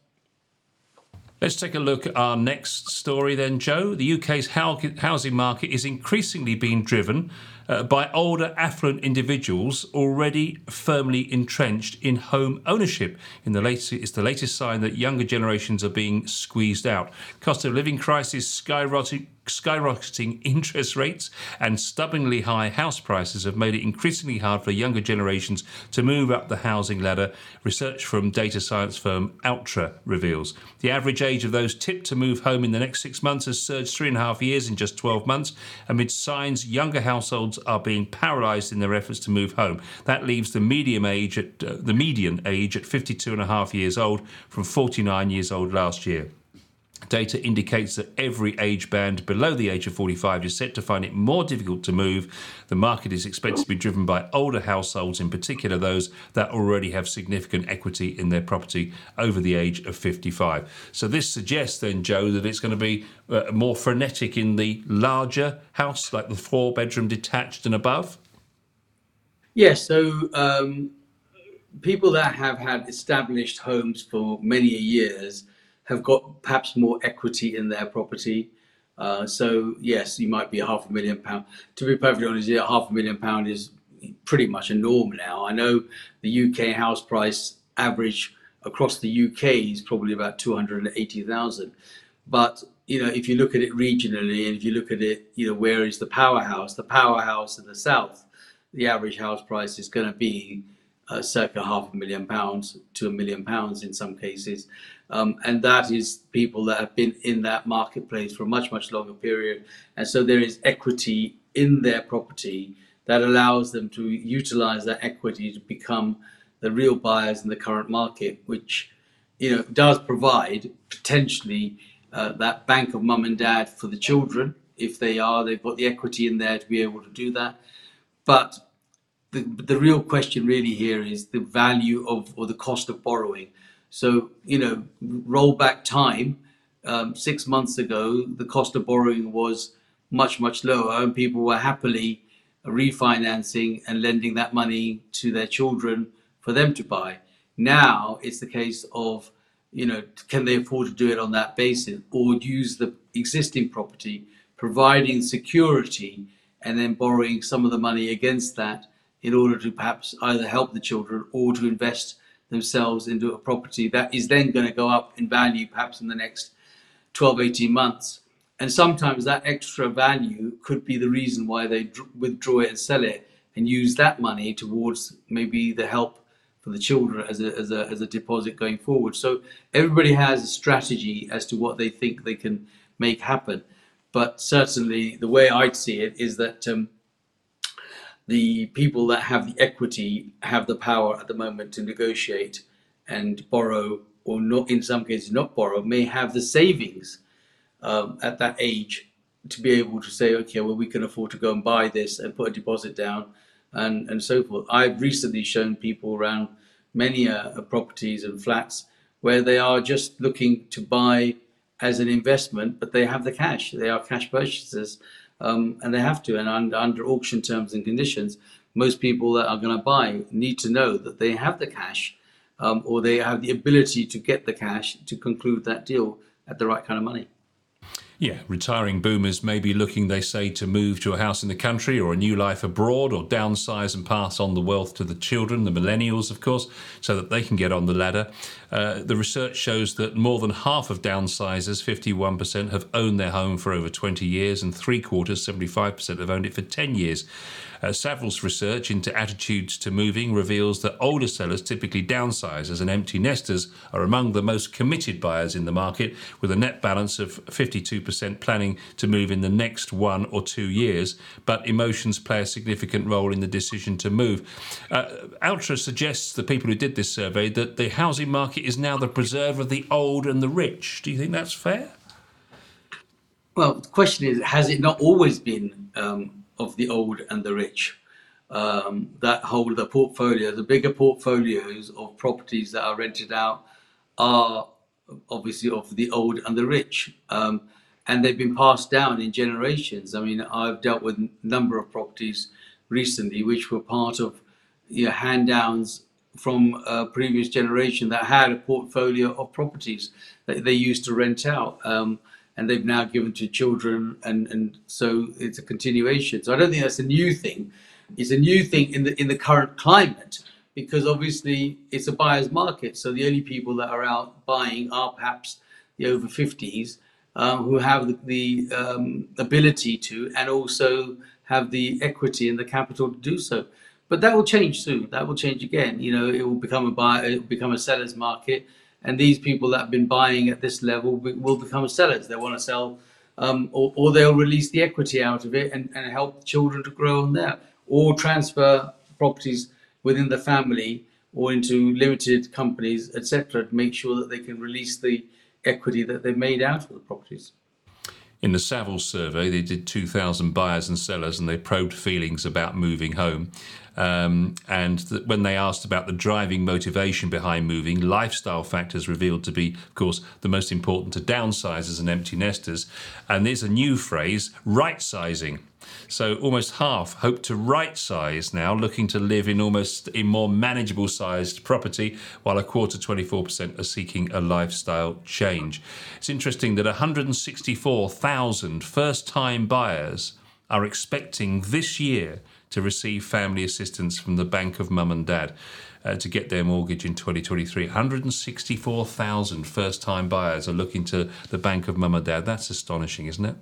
Let's 1.40 1.56
take 1.56 1.74
a 1.74 1.80
look 1.80 2.06
at 2.06 2.16
our 2.16 2.36
next 2.36 2.90
story 2.90 3.34
then, 3.34 3.58
Joe. 3.58 3.96
The 3.96 4.12
UK's 4.12 4.46
housing 4.46 5.34
market 5.34 5.70
is 5.70 5.84
increasingly 5.84 6.54
being 6.54 6.84
driven 6.84 7.32
uh, 7.68 7.82
by 7.82 8.10
older, 8.12 8.54
affluent 8.56 9.00
individuals 9.00 9.86
already 9.94 10.58
firmly 10.68 11.32
entrenched 11.32 12.02
in 12.02 12.16
home 12.16 12.60
ownership. 12.66 13.18
In 13.44 13.52
the 13.52 13.62
latest, 13.62 13.92
it's 13.92 14.10
the 14.12 14.22
latest 14.22 14.56
sign 14.56 14.80
that 14.80 14.96
younger 14.96 15.24
generations 15.24 15.82
are 15.84 15.88
being 15.88 16.26
squeezed 16.26 16.86
out. 16.86 17.10
Cost 17.40 17.64
of 17.64 17.74
living 17.74 17.98
crisis 17.98 18.60
skyrocketing 18.60 19.26
skyrocketing 19.46 20.40
interest 20.44 20.94
rates 20.94 21.30
and 21.58 21.80
stubbornly 21.80 22.42
high 22.42 22.68
house 22.68 23.00
prices 23.00 23.44
have 23.44 23.56
made 23.56 23.74
it 23.74 23.82
increasingly 23.82 24.38
hard 24.38 24.62
for 24.62 24.70
younger 24.70 25.00
generations 25.00 25.64
to 25.90 26.02
move 26.02 26.30
up 26.30 26.48
the 26.48 26.58
housing 26.58 27.00
ladder, 27.00 27.32
research 27.64 28.04
from 28.04 28.30
data 28.30 28.60
science 28.60 28.96
firm 28.96 29.32
Outra 29.44 29.94
reveals. 30.04 30.54
The 30.80 30.90
average 30.90 31.22
age 31.22 31.44
of 31.44 31.52
those 31.52 31.74
tipped 31.74 32.06
to 32.06 32.16
move 32.16 32.40
home 32.40 32.64
in 32.64 32.72
the 32.72 32.78
next 32.78 33.02
six 33.02 33.22
months 33.22 33.46
has 33.46 33.60
surged 33.60 33.94
three 33.94 34.08
and 34.08 34.16
a 34.16 34.20
half 34.20 34.42
years 34.42 34.68
in 34.68 34.76
just 34.76 34.96
12 34.96 35.26
months, 35.26 35.52
amid 35.88 36.10
signs 36.10 36.66
younger 36.66 37.00
households 37.00 37.51
are 37.58 37.80
being 37.80 38.06
paralysed 38.06 38.72
in 38.72 38.78
their 38.80 38.94
efforts 38.94 39.20
to 39.20 39.30
move 39.30 39.52
home. 39.52 39.80
That 40.04 40.26
leaves 40.26 40.52
the 40.52 40.60
medium 40.60 41.04
age 41.04 41.38
at 41.38 41.62
uh, 41.62 41.76
the 41.78 41.94
median 41.94 42.40
age 42.46 42.76
at 42.76 42.86
52 42.86 43.32
and 43.32 43.42
a 43.42 43.46
half 43.46 43.74
years 43.74 43.98
old 43.98 44.22
from 44.48 44.64
49 44.64 45.30
years 45.30 45.52
old 45.52 45.72
last 45.72 46.06
year. 46.06 46.30
Data 47.12 47.44
indicates 47.44 47.96
that 47.96 48.10
every 48.16 48.58
age 48.58 48.88
band 48.88 49.26
below 49.26 49.54
the 49.54 49.68
age 49.68 49.86
of 49.86 49.92
45 49.92 50.46
is 50.46 50.56
set 50.56 50.74
to 50.76 50.80
find 50.80 51.04
it 51.04 51.12
more 51.12 51.44
difficult 51.44 51.82
to 51.82 51.92
move. 51.92 52.32
The 52.68 52.74
market 52.74 53.12
is 53.12 53.26
expected 53.26 53.64
to 53.64 53.68
be 53.68 53.74
driven 53.74 54.06
by 54.06 54.30
older 54.32 54.60
households, 54.60 55.20
in 55.20 55.28
particular 55.28 55.76
those 55.76 56.08
that 56.32 56.48
already 56.52 56.92
have 56.92 57.06
significant 57.06 57.68
equity 57.68 58.18
in 58.18 58.30
their 58.30 58.40
property 58.40 58.94
over 59.18 59.40
the 59.40 59.56
age 59.56 59.80
of 59.80 59.94
55. 59.94 60.72
So, 60.92 61.06
this 61.06 61.28
suggests 61.28 61.80
then, 61.80 62.02
Joe, 62.02 62.30
that 62.30 62.46
it's 62.46 62.60
going 62.60 62.70
to 62.70 62.78
be 62.78 63.04
uh, 63.28 63.42
more 63.52 63.76
frenetic 63.76 64.38
in 64.38 64.56
the 64.56 64.82
larger 64.86 65.58
house, 65.72 66.14
like 66.14 66.30
the 66.30 66.34
four 66.34 66.72
bedroom 66.72 67.08
detached 67.08 67.66
and 67.66 67.74
above? 67.74 68.16
Yes. 69.52 69.86
so 69.86 70.30
um, 70.32 70.92
people 71.82 72.10
that 72.12 72.34
have 72.36 72.58
had 72.58 72.88
established 72.88 73.58
homes 73.58 74.00
for 74.00 74.38
many 74.42 74.68
years 74.68 75.44
have 75.84 76.02
got 76.02 76.42
perhaps 76.42 76.76
more 76.76 76.98
equity 77.02 77.56
in 77.56 77.68
their 77.68 77.86
property. 77.86 78.50
Uh, 78.98 79.26
so 79.26 79.74
yes, 79.80 80.18
you 80.18 80.28
might 80.28 80.50
be 80.50 80.60
a 80.60 80.66
half 80.66 80.88
a 80.88 80.92
million 80.92 81.16
pound. 81.18 81.44
To 81.76 81.86
be 81.86 81.96
perfectly 81.96 82.28
honest, 82.28 82.48
yeah, 82.48 82.66
half 82.66 82.90
a 82.90 82.92
million 82.92 83.16
pound 83.16 83.48
is 83.48 83.70
pretty 84.24 84.46
much 84.46 84.70
a 84.70 84.74
norm 84.74 85.10
now. 85.10 85.46
I 85.46 85.52
know 85.52 85.84
the 86.22 86.50
UK 86.50 86.74
house 86.74 87.02
price 87.02 87.56
average 87.76 88.34
across 88.64 88.98
the 88.98 89.26
UK 89.26 89.44
is 89.44 89.80
probably 89.80 90.12
about 90.12 90.38
two 90.38 90.54
hundred 90.54 90.86
and 90.86 90.92
eighty 90.96 91.22
thousand, 91.22 91.72
but 92.26 92.62
you 92.86 93.02
know 93.02 93.08
if 93.08 93.28
you 93.28 93.36
look 93.36 93.54
at 93.54 93.62
it 93.62 93.72
regionally 93.72 94.46
and 94.46 94.56
if 94.56 94.64
you 94.64 94.72
look 94.72 94.90
at 94.90 95.02
it, 95.02 95.30
you 95.34 95.46
know 95.46 95.54
where 95.54 95.84
is 95.84 95.98
the 95.98 96.06
powerhouse? 96.06 96.74
The 96.74 96.84
powerhouse 96.84 97.58
in 97.58 97.66
the 97.66 97.74
south, 97.74 98.24
the 98.72 98.86
average 98.86 99.18
house 99.18 99.42
price 99.42 99.78
is 99.78 99.88
going 99.88 100.06
to 100.06 100.12
be 100.12 100.64
uh, 101.08 101.22
circa 101.22 101.62
half 101.62 101.92
a 101.92 101.96
million 101.96 102.26
pounds 102.26 102.78
to 102.94 103.08
a 103.08 103.10
million 103.10 103.44
pounds 103.44 103.82
in 103.82 103.92
some 103.92 104.16
cases. 104.16 104.68
Um, 105.12 105.36
and 105.44 105.62
that 105.62 105.90
is 105.90 106.22
people 106.32 106.64
that 106.64 106.80
have 106.80 106.96
been 106.96 107.14
in 107.22 107.42
that 107.42 107.66
marketplace 107.66 108.34
for 108.34 108.44
a 108.44 108.46
much, 108.46 108.72
much 108.72 108.90
longer 108.92 109.12
period. 109.12 109.64
And 109.96 110.08
so 110.08 110.24
there 110.24 110.40
is 110.40 110.58
equity 110.64 111.36
in 111.54 111.82
their 111.82 112.00
property 112.00 112.76
that 113.04 113.20
allows 113.20 113.72
them 113.72 113.90
to 113.90 114.08
utilize 114.08 114.86
that 114.86 115.04
equity 115.04 115.52
to 115.52 115.60
become 115.60 116.16
the 116.60 116.70
real 116.70 116.94
buyers 116.94 117.42
in 117.42 117.50
the 117.50 117.56
current 117.56 117.90
market, 117.90 118.42
which 118.46 118.90
you 119.38 119.54
know 119.54 119.62
does 119.64 119.98
provide 119.98 120.70
potentially 120.88 121.76
uh, 122.12 122.32
that 122.32 122.66
bank 122.66 122.94
of 122.94 123.02
mum 123.02 123.24
and 123.24 123.36
dad 123.36 123.68
for 123.68 123.88
the 123.88 123.98
children. 123.98 124.54
If 124.76 124.98
they 124.98 125.18
are 125.18 125.44
they've 125.44 125.62
got 125.62 125.76
the 125.76 125.86
equity 125.86 126.26
in 126.26 126.38
there 126.38 126.58
to 126.58 126.66
be 126.66 126.80
able 126.80 127.02
to 127.02 127.10
do 127.10 127.30
that. 127.32 127.60
But 128.24 128.58
the, 129.32 129.42
the 129.42 129.78
real 129.78 130.02
question 130.02 130.46
really 130.46 130.74
here 130.74 131.02
is 131.02 131.26
the 131.26 131.40
value 131.40 132.06
of 132.08 132.32
or 132.36 132.46
the 132.46 132.54
cost 132.54 132.88
of 132.88 133.02
borrowing 133.02 133.48
so, 133.94 134.30
you 134.46 134.58
know, 134.58 134.84
roll 135.02 135.52
back 135.52 135.84
time, 135.84 136.38
um, 136.86 137.14
six 137.14 137.46
months 137.46 137.76
ago, 137.76 138.24
the 138.24 138.46
cost 138.46 138.74
of 138.74 138.86
borrowing 138.86 139.32
was 139.32 139.72
much, 140.10 140.40
much 140.40 140.64
lower, 140.64 141.02
and 141.02 141.14
people 141.14 141.42
were 141.42 141.58
happily 141.58 142.22
refinancing 142.64 143.82
and 143.86 144.00
lending 144.00 144.32
that 144.32 144.54
money 144.54 145.02
to 145.12 145.30
their 145.30 145.46
children 145.46 146.06
for 146.40 146.54
them 146.54 146.72
to 146.72 146.82
buy. 146.82 147.18
Now 147.58 148.18
it's 148.22 148.40
the 148.40 148.46
case 148.46 148.86
of, 148.94 149.30
you 149.74 149.84
know, 149.84 150.02
can 150.26 150.46
they 150.46 150.56
afford 150.56 150.88
to 150.88 150.94
do 150.94 151.12
it 151.12 151.18
on 151.18 151.32
that 151.32 151.54
basis 151.54 152.00
or 152.10 152.36
use 152.36 152.78
the 152.78 152.94
existing 153.12 153.68
property, 153.68 154.24
providing 154.56 155.20
security, 155.20 156.24
and 156.62 156.78
then 156.78 156.94
borrowing 156.94 157.42
some 157.42 157.66
of 157.66 157.70
the 157.70 157.76
money 157.78 158.08
against 158.08 158.56
that 158.56 158.86
in 159.20 159.34
order 159.34 159.58
to 159.58 159.70
perhaps 159.70 160.14
either 160.22 160.48
help 160.48 160.72
the 160.72 160.80
children 160.80 161.26
or 161.32 161.52
to 161.52 161.68
invest 161.68 162.14
themselves 162.52 163.08
into 163.08 163.32
a 163.32 163.38
property 163.38 163.88
that 163.88 164.14
is 164.14 164.28
then 164.28 164.52
going 164.52 164.66
to 164.66 164.72
go 164.72 164.88
up 164.88 165.18
in 165.18 165.28
value 165.28 165.66
perhaps 165.66 166.00
in 166.00 166.06
the 166.06 166.14
next 166.14 166.52
12, 167.14 167.40
18 167.40 167.72
months. 167.72 168.20
And 168.60 168.70
sometimes 168.70 169.24
that 169.24 169.42
extra 169.44 169.88
value 169.88 170.52
could 170.62 170.84
be 170.84 170.96
the 170.96 171.08
reason 171.08 171.48
why 171.48 171.66
they 171.66 171.90
withdraw 172.16 172.60
it 172.60 172.68
and 172.68 172.78
sell 172.78 173.02
it 173.02 173.28
and 173.56 173.68
use 173.68 173.96
that 173.96 174.20
money 174.20 174.54
towards 174.54 175.16
maybe 175.28 175.72
the 175.72 175.86
help 175.86 176.24
for 176.60 176.70
the 176.70 176.78
children 176.78 177.26
as 177.28 177.40
a, 177.40 177.58
as 177.58 177.72
a, 177.72 177.88
as 177.88 178.00
a 178.00 178.06
deposit 178.06 178.54
going 178.54 178.78
forward. 178.78 179.16
So 179.16 179.42
everybody 179.74 180.12
has 180.12 180.44
a 180.44 180.46
strategy 180.46 181.28
as 181.32 181.44
to 181.46 181.56
what 181.56 181.76
they 181.76 181.88
think 181.88 182.22
they 182.22 182.36
can 182.36 182.68
make 182.98 183.20
happen. 183.20 183.64
But 184.12 184.40
certainly, 184.40 185.16
the 185.16 185.26
way 185.26 185.48
I'd 185.48 185.74
see 185.74 186.02
it 186.02 186.14
is 186.18 186.36
that 186.36 186.68
um, 186.68 186.88
the 188.26 188.66
people 188.66 189.06
that 189.08 189.22
have 189.22 189.54
the 189.54 189.60
equity 189.60 190.32
have 190.42 190.66
the 190.66 190.76
power 190.76 191.18
at 191.18 191.28
the 191.28 191.34
moment 191.34 191.72
to 191.74 191.82
negotiate 191.82 192.62
and 193.08 193.48
borrow, 193.50 194.00
or 194.24 194.40
not 194.40 194.70
in 194.70 194.82
some 194.82 195.04
cases 195.04 195.32
not 195.32 195.56
borrow, 195.56 195.82
may 195.82 196.04
have 196.04 196.32
the 196.32 196.40
savings 196.42 197.18
um, 197.82 198.18
at 198.22 198.38
that 198.38 198.56
age 198.58 199.08
to 199.48 199.60
be 199.60 199.72
able 199.72 200.00
to 200.00 200.10
say, 200.10 200.34
okay, 200.36 200.60
well, 200.60 200.76
we 200.76 200.86
can 200.86 201.02
afford 201.02 201.30
to 201.32 201.36
go 201.36 201.52
and 201.52 201.64
buy 201.64 201.88
this 201.88 202.18
and 202.18 202.36
put 202.36 202.48
a 202.48 202.52
deposit 202.52 202.94
down 202.94 203.26
and, 203.72 204.08
and 204.08 204.22
so 204.22 204.42
forth. 204.42 204.66
I've 204.70 205.00
recently 205.00 205.42
shown 205.42 205.74
people 205.76 206.14
around 206.14 206.48
many 206.94 207.28
uh, 207.28 207.60
properties 207.62 208.22
and 208.22 208.42
flats 208.42 208.86
where 209.20 209.42
they 209.42 209.58
are 209.58 209.80
just 209.80 210.20
looking 210.20 210.66
to 210.70 210.80
buy 210.80 211.36
as 211.80 211.98
an 211.98 212.08
investment, 212.08 212.78
but 212.78 212.92
they 212.92 213.06
have 213.06 213.24
the 213.24 213.32
cash. 213.32 213.72
They 213.72 213.88
are 213.88 214.02
cash 214.02 214.30
purchasers, 214.30 214.98
um, 215.42 215.78
and 215.82 215.92
they 215.92 216.00
have 216.00 216.22
to. 216.22 216.38
And 216.38 216.48
under, 216.48 216.76
under 216.76 217.04
auction 217.04 217.42
terms 217.42 217.74
and 217.74 217.84
conditions, 217.84 218.38
most 218.74 219.00
people 219.00 219.34
that 219.34 219.46
are 219.46 219.58
going 219.58 219.76
to 219.76 219.82
buy 219.82 220.22
need 220.30 220.58
to 220.60 220.70
know 220.70 220.96
that 220.96 221.18
they 221.18 221.32
have 221.32 221.58
the 221.58 221.66
cash 221.66 222.16
um, 222.58 222.82
or 222.86 223.02
they 223.02 223.18
have 223.18 223.42
the 223.42 223.50
ability 223.50 224.06
to 224.06 224.18
get 224.18 224.46
the 224.46 224.52
cash 224.52 224.96
to 225.04 225.16
conclude 225.16 225.64
that 225.64 225.84
deal 225.84 226.18
at 226.48 226.58
the 226.58 226.66
right 226.66 226.84
kind 226.84 226.96
of 226.96 227.04
money. 227.04 227.28
Yeah, 228.18 228.38
retiring 228.46 229.02
boomers 229.02 229.42
may 229.42 229.58
be 229.58 229.74
looking, 229.74 230.06
they 230.06 230.20
say, 230.20 230.48
to 230.50 230.64
move 230.64 231.00
to 231.00 231.12
a 231.12 231.18
house 231.18 231.42
in 231.42 231.48
the 231.48 231.56
country 231.56 231.98
or 231.98 232.12
a 232.12 232.16
new 232.16 232.36
life 232.36 232.62
abroad 232.62 233.12
or 233.12 233.24
downsize 233.24 233.96
and 233.96 234.06
pass 234.06 234.38
on 234.38 234.54
the 234.54 234.60
wealth 234.60 234.94
to 234.94 235.04
the 235.04 235.16
children, 235.16 235.64
the 235.64 235.72
millennials, 235.72 236.30
of 236.30 236.40
course, 236.40 236.68
so 237.00 237.16
that 237.16 237.30
they 237.30 237.42
can 237.42 237.56
get 237.56 237.72
on 237.72 237.86
the 237.86 237.94
ladder. 237.94 238.30
Uh, 238.72 239.02
the 239.02 239.16
research 239.16 239.54
shows 239.54 239.96
that 239.96 240.16
more 240.16 240.38
than 240.38 240.50
half 240.50 240.88
of 240.88 241.02
downsizers, 241.02 241.82
51%, 241.84 242.70
have 242.70 242.88
owned 242.94 243.20
their 243.20 243.30
home 243.30 243.58
for 243.58 243.72
over 243.72 243.90
20 243.90 244.24
years, 244.24 244.62
and 244.62 244.74
three 244.74 245.00
quarters, 245.00 245.46
75%, 245.46 246.18
have 246.18 246.30
owned 246.30 246.46
it 246.46 246.54
for 246.54 246.62
10 246.62 246.94
years. 246.94 247.26
Uh, 247.82 247.92
research 248.42 248.90
into 248.92 249.16
attitudes 249.18 249.76
to 249.76 249.90
moving 249.90 250.32
reveals 250.32 250.82
that 250.82 250.96
older 251.00 251.26
sellers 251.26 251.60
typically 251.60 252.02
downsizers 252.02 252.80
and 252.80 252.88
empty 252.88 253.18
nesters 253.18 253.72
are 253.92 254.02
among 254.02 254.32
the 254.32 254.42
most 254.42 254.72
committed 254.72 255.20
buyers 255.20 255.56
in 255.56 255.64
the 255.64 255.72
market, 255.72 256.14
with 256.40 256.50
a 256.52 256.56
net 256.56 256.80
balance 256.80 257.18
of 257.18 257.44
52% 257.46 258.38
planning 258.38 258.78
to 258.96 259.08
move 259.08 259.32
in 259.32 259.40
the 259.40 259.48
next 259.48 259.92
one 259.92 260.26
or 260.26 260.42
two 260.42 260.68
years. 260.68 261.16
But 261.44 261.66
emotions 261.66 262.20
play 262.20 262.40
a 262.40 262.46
significant 262.46 263.08
role 263.08 263.32
in 263.32 263.40
the 263.40 263.48
decision 263.48 263.98
to 263.98 264.10
move. 264.10 264.48
Uh, 264.90 265.06
Outra 265.42 265.76
suggests, 265.76 266.32
the 266.32 266.44
people 266.44 266.68
who 266.68 266.76
did 266.76 266.94
this 266.94 267.10
survey, 267.10 267.48
that 267.50 267.76
the 267.76 267.88
housing 267.88 268.30
market 268.30 268.61
is 268.64 268.78
now 268.78 268.96
the 268.96 269.08
preserver 269.08 269.62
of 269.62 269.68
the 269.68 269.86
old 269.90 270.26
and 270.26 270.42
the 270.42 270.48
rich. 270.48 271.02
Do 271.02 271.10
you 271.10 271.18
think 271.18 271.32
that's 271.32 271.52
fair? 271.52 271.90
Well, 273.54 273.74
the 273.74 273.88
question 273.88 274.26
is, 274.26 274.40
has 274.42 274.70
it 274.70 274.80
not 274.80 275.00
always 275.00 275.38
been 275.38 275.90
um, 275.94 276.42
of 276.58 276.76
the 276.76 276.88
old 276.88 277.20
and 277.30 277.44
the 277.44 277.54
rich. 277.54 277.98
Um, 278.50 279.08
that 279.20 279.42
hold 279.42 279.76
the 279.76 279.86
portfolio, 279.86 280.50
the 280.50 280.62
bigger 280.62 280.92
portfolios 280.92 281.90
of 281.96 282.18
properties 282.18 282.70
that 282.72 282.84
are 282.84 282.96
rented 282.96 283.32
out 283.32 283.64
are 284.18 284.68
obviously 285.30 285.70
of 285.70 285.96
the 285.96 286.10
old 286.10 286.40
and 286.44 286.56
the 286.56 286.66
rich. 286.66 287.16
Um, 287.30 287.62
and 288.08 288.22
they've 288.22 288.36
been 288.36 288.54
passed 288.54 288.90
down 288.90 289.22
in 289.22 289.32
generations. 289.32 290.14
I 290.14 290.20
mean, 290.20 290.42
I've 290.42 290.82
dealt 290.82 291.02
with 291.02 291.18
a 291.18 291.30
number 291.42 291.78
of 291.78 291.90
properties 291.90 292.48
recently 292.90 293.42
which 293.42 293.70
were 293.70 293.80
part 293.80 294.20
of 294.20 294.42
you 294.88 295.06
know, 295.06 295.12
hand 295.12 295.48
downs 295.48 296.02
from 296.36 296.82
a 296.86 297.06
previous 297.06 297.48
generation 297.48 298.08
that 298.08 298.24
had 298.24 298.52
a 298.52 298.56
portfolio 298.56 299.32
of 299.34 299.52
properties 299.52 300.10
that 300.46 300.64
they 300.64 300.72
used 300.72 301.04
to 301.04 301.14
rent 301.14 301.46
out. 301.46 301.78
Um, 301.84 302.18
and 302.56 302.68
they've 302.68 302.84
now 302.84 303.04
given 303.04 303.32
to 303.32 303.46
children, 303.48 304.16
and 304.24 304.46
and 304.48 304.78
so 304.86 305.28
it's 305.38 305.58
a 305.58 305.62
continuation. 305.62 306.42
So 306.42 306.52
I 306.52 306.56
don't 306.56 306.70
think 306.70 306.82
that's 306.82 306.98
a 306.98 307.02
new 307.02 307.32
thing. 307.32 307.72
It's 308.16 308.30
a 308.30 308.38
new 308.38 308.62
thing 308.62 308.92
in 308.92 309.04
the 309.04 309.18
in 309.20 309.28
the 309.28 309.38
current 309.38 309.78
climate 309.78 310.40
because 310.74 311.06
obviously 311.06 311.78
it's 311.90 312.08
a 312.08 312.12
buyer's 312.12 312.50
market. 312.50 312.96
So 312.96 313.12
the 313.12 313.26
only 313.26 313.40
people 313.40 313.76
that 313.76 313.90
are 313.90 314.04
out 314.04 314.44
buying 314.46 314.92
are 314.92 315.12
perhaps 315.12 315.58
the 315.96 316.06
over 316.06 316.26
50s 316.26 316.98
um, 317.36 317.64
who 317.64 317.78
have 317.78 318.06
the, 318.06 318.18
the 318.24 318.74
um, 318.74 319.28
ability 319.38 319.98
to 319.98 320.32
and 320.36 320.48
also 320.48 321.16
have 321.44 321.70
the 321.70 322.00
equity 322.02 322.48
and 322.48 322.58
the 322.58 322.64
capital 322.64 323.10
to 323.10 323.18
do 323.18 323.38
so. 323.38 323.66
But 324.08 324.20
that 324.20 324.36
will 324.36 324.44
change 324.44 324.82
soon. 324.82 325.08
That 325.10 325.26
will 325.26 325.34
change 325.34 325.62
again. 325.62 326.00
You 326.00 326.12
know, 326.12 326.28
it 326.28 326.46
will 326.46 326.56
become 326.56 326.86
a 326.86 326.90
buyer, 326.90 327.24
it 327.24 327.40
will 327.40 327.46
become 327.46 327.72
a 327.72 327.78
seller's 327.78 328.14
market 328.14 328.66
and 329.04 329.18
these 329.18 329.38
people 329.38 329.70
that 329.70 329.80
have 329.80 329.90
been 329.90 330.06
buying 330.06 330.48
at 330.48 330.60
this 330.60 330.82
level 330.82 331.16
will 331.16 331.56
become 331.56 331.88
sellers. 331.88 332.28
They 332.28 332.36
want 332.36 332.56
to 332.56 332.62
sell, 332.62 332.98
um, 333.38 333.68
or, 333.72 333.92
or, 333.96 334.12
they'll 334.12 334.34
release 334.34 334.70
the 334.70 334.82
equity 334.82 335.22
out 335.22 335.44
of 335.44 335.54
it 335.54 335.72
and, 335.72 335.88
and 335.94 336.10
help 336.10 336.44
children 336.44 336.84
to 336.84 336.90
grow 336.90 337.22
on 337.22 337.32
that, 337.34 337.60
or 337.86 338.14
transfer 338.14 338.92
properties 339.18 339.68
within 340.02 340.28
the 340.28 340.38
family 340.38 341.04
or 341.34 341.52
into 341.52 341.94
limited 341.94 342.52
companies, 342.52 343.14
etc., 343.16 343.66
to 343.66 343.74
make 343.74 343.94
sure 343.94 344.16
that 344.16 344.28
they 344.28 344.38
can 344.38 344.60
release 344.60 344.98
the 344.98 345.24
equity 345.64 346.02
that 346.02 346.22
they've 346.22 346.36
made 346.36 346.62
out 346.62 346.84
of 346.84 346.92
the 346.92 346.98
properties. 346.98 347.52
In 348.42 348.52
the 348.52 348.58
Savills 348.58 349.02
survey, 349.02 349.48
they 349.48 349.62
did 349.62 349.86
2,000 349.86 350.52
buyers 350.52 350.88
and 350.88 350.98
sellers 350.98 351.38
and 351.38 351.48
they 351.48 351.56
probed 351.56 351.94
feelings 351.94 352.44
about 352.44 352.76
moving 352.76 353.12
home. 353.12 353.52
Um, 353.96 354.54
and 354.68 355.06
th- 355.08 355.26
when 355.26 355.42
they 355.42 355.56
asked 355.56 355.84
about 355.84 356.06
the 356.06 356.12
driving 356.12 356.64
motivation 356.64 357.28
behind 357.28 357.66
moving, 357.66 358.00
lifestyle 358.00 358.64
factors 358.64 359.08
revealed 359.08 359.44
to 359.44 359.52
be, 359.52 359.74
of 359.74 359.94
course, 359.94 360.20
the 360.40 360.48
most 360.48 360.72
important 360.72 361.12
to 361.14 361.20
downsizers 361.20 362.00
and 362.00 362.08
empty 362.08 362.36
nesters. 362.36 362.86
And 363.28 363.44
there's 363.46 363.62
a 363.62 363.68
new 363.68 363.96
phrase, 363.96 364.50
right 364.64 365.00
sizing. 365.02 365.60
So 366.08 366.36
almost 366.36 366.76
half 366.76 367.14
hope 367.14 367.42
to 367.44 367.56
right 367.56 367.96
size 367.98 368.54
now, 368.54 368.74
looking 368.74 369.06
to 369.08 369.18
live 369.18 369.48
in 369.48 369.60
almost 369.60 370.08
a 370.14 370.22
more 370.22 370.48
manageable 370.48 371.08
sized 371.08 371.64
property, 371.64 372.16
while 372.42 372.58
a 372.58 372.64
quarter, 372.64 372.98
24%, 372.98 373.78
are 373.78 373.84
seeking 373.84 374.30
a 374.32 374.40
lifestyle 374.40 375.20
change. 375.24 375.82
It's 376.16 376.28
interesting 376.28 376.76
that 376.76 376.86
164,000 376.86 378.84
first 378.84 379.26
time 379.26 379.66
buyers 379.66 380.34
are 380.70 380.84
expecting 380.84 381.62
this 381.62 381.98
year 382.00 382.40
to 382.72 382.82
receive 382.82 383.24
family 383.24 383.64
assistance 383.64 384.18
from 384.18 384.36
the 384.36 384.44
Bank 384.44 384.80
of 384.80 384.90
Mum 384.90 385.10
and 385.10 385.26
Dad. 385.26 385.54
Uh, 386.04 386.16
to 386.16 386.28
get 386.28 386.48
their 386.48 386.64
mortgage 386.64 387.04
in 387.04 387.14
2023. 387.14 387.86
164,000 387.86 389.64
first 389.64 390.02
time 390.02 390.28
buyers 390.28 390.68
are 390.68 390.72
looking 390.72 391.04
to 391.04 391.30
the 391.50 391.58
Bank 391.58 391.86
of 391.86 391.96
Mum 391.96 392.16
and 392.16 392.24
Dad. 392.24 392.44
That's 392.44 392.70
astonishing, 392.70 393.26
isn't 393.26 393.44
it? 393.44 393.54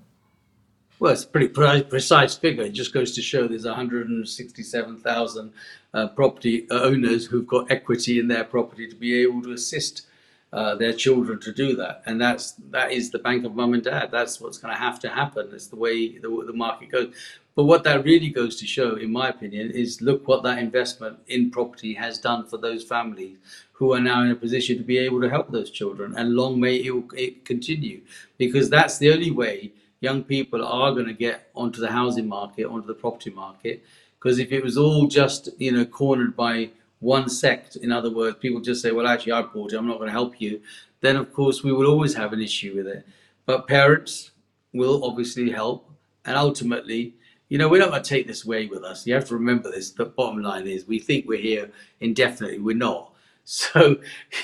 Well, 1.00 1.12
it's 1.12 1.24
a 1.24 1.28
pretty 1.28 1.48
pre- 1.48 1.82
precise 1.82 2.36
figure. 2.36 2.64
It 2.64 2.72
just 2.72 2.92
goes 2.94 3.14
to 3.14 3.22
show 3.22 3.48
there's 3.48 3.64
167,000 3.64 5.52
uh, 5.92 6.08
property 6.08 6.66
owners 6.70 7.26
who've 7.26 7.46
got 7.46 7.70
equity 7.70 8.18
in 8.18 8.28
their 8.28 8.44
property 8.44 8.86
to 8.86 8.94
be 8.94 9.22
able 9.22 9.42
to 9.42 9.52
assist 9.52 10.06
uh, 10.52 10.74
their 10.74 10.92
children 10.92 11.40
to 11.40 11.52
do 11.52 11.76
that, 11.76 12.02
and 12.06 12.20
that's 12.20 12.52
that 12.70 12.90
is 12.90 13.10
the 13.10 13.20
bank 13.20 13.44
of 13.44 13.54
mum 13.54 13.72
and 13.72 13.84
dad. 13.84 14.10
That's 14.10 14.40
what's 14.40 14.58
going 14.58 14.74
to 14.74 14.80
have 14.80 14.98
to 15.00 15.08
happen. 15.08 15.48
It's 15.52 15.68
the 15.68 15.76
way 15.76 16.18
the, 16.18 16.28
the 16.44 16.52
market 16.52 16.90
goes. 16.90 17.14
But 17.60 17.66
what 17.66 17.84
that 17.84 18.06
really 18.06 18.30
goes 18.30 18.56
to 18.56 18.66
show, 18.66 18.96
in 18.96 19.12
my 19.12 19.28
opinion, 19.28 19.70
is 19.70 20.00
look 20.00 20.26
what 20.26 20.42
that 20.44 20.60
investment 20.60 21.18
in 21.28 21.50
property 21.50 21.92
has 21.92 22.16
done 22.16 22.46
for 22.46 22.56
those 22.56 22.84
families 22.84 23.36
who 23.72 23.92
are 23.92 24.00
now 24.00 24.22
in 24.22 24.30
a 24.30 24.34
position 24.34 24.78
to 24.78 24.82
be 24.82 24.96
able 24.96 25.20
to 25.20 25.28
help 25.28 25.50
those 25.50 25.70
children, 25.70 26.14
and 26.16 26.34
long 26.34 26.58
may 26.58 26.76
it, 26.76 27.04
it 27.12 27.44
continue, 27.44 28.00
because 28.38 28.70
that's 28.70 28.96
the 28.96 29.12
only 29.12 29.30
way 29.30 29.72
young 30.00 30.24
people 30.24 30.64
are 30.64 30.92
going 30.92 31.04
to 31.04 31.12
get 31.12 31.50
onto 31.54 31.82
the 31.82 31.90
housing 31.90 32.26
market, 32.26 32.64
onto 32.64 32.86
the 32.86 32.94
property 32.94 33.28
market. 33.28 33.84
Because 34.18 34.38
if 34.38 34.52
it 34.52 34.64
was 34.64 34.78
all 34.78 35.06
just, 35.06 35.50
you 35.58 35.70
know, 35.70 35.84
cornered 35.84 36.34
by 36.34 36.70
one 37.00 37.28
sect, 37.28 37.76
in 37.76 37.92
other 37.92 38.10
words, 38.10 38.38
people 38.38 38.62
just 38.62 38.80
say, 38.80 38.90
well, 38.90 39.06
actually, 39.06 39.32
I 39.32 39.42
bought 39.42 39.74
it, 39.74 39.76
I'm 39.76 39.86
not 39.86 39.98
going 39.98 40.08
to 40.08 40.12
help 40.12 40.40
you, 40.40 40.62
then 41.02 41.16
of 41.16 41.30
course 41.34 41.62
we 41.62 41.74
will 41.74 41.88
always 41.88 42.14
have 42.14 42.32
an 42.32 42.40
issue 42.40 42.74
with 42.74 42.86
it. 42.86 43.06
But 43.44 43.68
parents 43.68 44.30
will 44.72 45.04
obviously 45.04 45.50
help. 45.50 45.88
And 46.26 46.36
ultimately, 46.36 47.14
you 47.50 47.58
know, 47.58 47.68
we're 47.68 47.80
not 47.80 47.90
going 47.90 48.02
to 48.02 48.08
take 48.08 48.26
this 48.26 48.46
away 48.46 48.66
with 48.66 48.82
us. 48.82 49.06
You 49.06 49.12
have 49.14 49.26
to 49.26 49.34
remember 49.34 49.70
this. 49.70 49.90
The 49.90 50.06
bottom 50.06 50.40
line 50.40 50.66
is 50.66 50.86
we 50.86 50.98
think 50.98 51.26
we're 51.28 51.38
here 51.38 51.70
indefinitely. 52.00 52.60
We're 52.60 52.76
not. 52.76 53.08
So, 53.42 53.96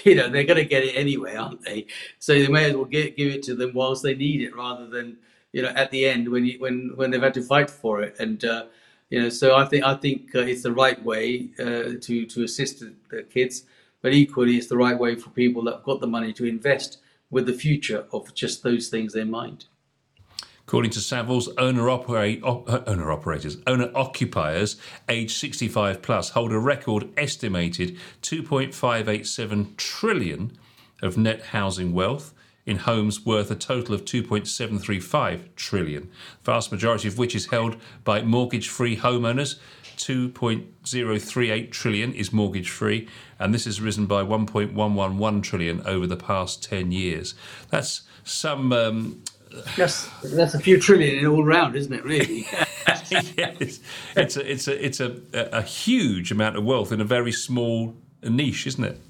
you 0.05 0.17
know, 0.17 0.29
they're 0.29 0.43
going 0.43 0.57
to 0.57 0.65
get 0.65 0.83
it 0.83 0.97
anyway, 0.97 1.37
aren't 1.37 1.63
they? 1.63 1.87
So 2.19 2.33
they 2.33 2.49
may 2.49 2.65
as 2.65 2.75
well 2.75 2.87
give 2.87 3.15
it 3.17 3.43
to 3.45 3.55
them 3.55 3.73
whilst 3.73 4.03
they 4.03 4.17
need 4.17 4.41
it 4.41 4.57
rather 4.57 4.89
than 4.89 5.19
you 5.53 5.63
know 5.63 5.69
at 5.69 5.91
the 5.91 6.07
end 6.07 6.29
when 6.29 6.45
you, 6.45 6.59
when 6.59 6.93
when 6.97 7.11
they've 7.11 7.23
had 7.23 7.35
to 7.35 7.43
fight 7.43 7.71
for 7.71 8.03
it 8.03 8.15
and 8.19 8.45
uh, 8.45 8.67
you 9.09 9.23
know 9.23 9.31
so 9.31 9.57
I 9.57 9.65
think 9.65 9.85
I 9.85 9.95
think 9.95 10.35
uh, 10.35 10.41
it's 10.41 10.63
the 10.63 10.73
right 10.73 11.03
way 11.03 11.51
uh, 11.59 11.97
to 12.01 12.27
to 12.27 12.45
assist 12.45 12.85
the 13.11 13.23
kids 13.23 13.65
but 14.03 14.13
equally 14.13 14.57
it's 14.57 14.67
the 14.67 14.77
right 14.77 14.99
way 14.99 15.15
for 15.17 15.31
people 15.31 15.65
that've 15.65 15.83
got 15.83 16.01
the 16.01 16.07
money 16.07 16.33
to 16.35 16.45
invest 16.45 16.99
with 17.31 17.47
the 17.47 17.53
future 17.53 18.07
of 18.13 18.35
just 18.35 18.63
those 18.63 18.89
things 18.89 19.15
in 19.15 19.31
mind. 19.31 19.65
According 20.67 20.91
to 20.93 20.99
Savills, 20.99 21.49
owner, 21.59 21.89
op, 21.89 22.11
uh, 22.11 22.81
owner 22.89 23.13
operators, 23.13 23.59
owner 23.69 23.89
occupiers 23.95 24.77
aged 25.09 25.31
65 25.31 26.03
plus 26.03 26.31
hold 26.31 26.51
a 26.51 26.59
record 26.59 27.09
estimated 27.17 27.97
2.587 28.23 29.77
trillion 29.77 30.59
of 31.03 31.17
net 31.17 31.41
housing 31.47 31.93
wealth 31.93 32.35
in 32.67 32.79
homes 32.79 33.25
worth 33.25 33.49
a 33.53 33.55
total 33.55 33.95
of 33.95 34.05
2.735 34.05 35.55
trillion, 35.55 36.11
vast 36.43 36.73
majority 36.73 37.07
of 37.07 37.17
which 37.17 37.37
is 37.37 37.47
held 37.47 37.77
by 38.03 38.21
mortgage-free 38.23 38.97
homeowners. 38.97 39.61
2.038 39.99 41.71
trillion 41.71 42.13
is 42.13 42.33
mortgage 42.33 42.71
free, 42.71 43.09
and 43.39 43.55
this 43.55 43.67
has 43.67 43.81
risen 43.81 44.07
by 44.07 44.23
1.111 44.23 45.43
trillion 45.45 45.81
over 45.87 46.09
the 46.09 46.17
past 46.17 46.65
10 46.65 46.91
years. 46.91 47.37
That's 47.71 48.03
some. 48.25 48.73
Um, 48.73 49.23
yes, 49.77 50.11
that's 50.23 50.55
a 50.55 50.59
few 50.59 50.81
trillion 50.81 51.27
all 51.27 51.45
round, 51.45 51.77
isn't 51.77 51.93
it? 51.93 52.05
Really? 52.05 52.47
yes, 53.11 53.81
it's 54.17 54.37
a 54.37 54.51
it's 54.51 54.69
a 54.69 54.85
it's 54.85 55.01
a, 55.01 55.21
a 55.33 55.63
huge 55.63 56.31
amount 56.31 56.57
of 56.57 56.65
wealth 56.65 56.93
in 56.93 57.01
a 57.01 57.05
very 57.05 57.33
small 57.33 57.97
niche, 58.23 58.67
isn't 58.67 58.85
it? 58.85 59.01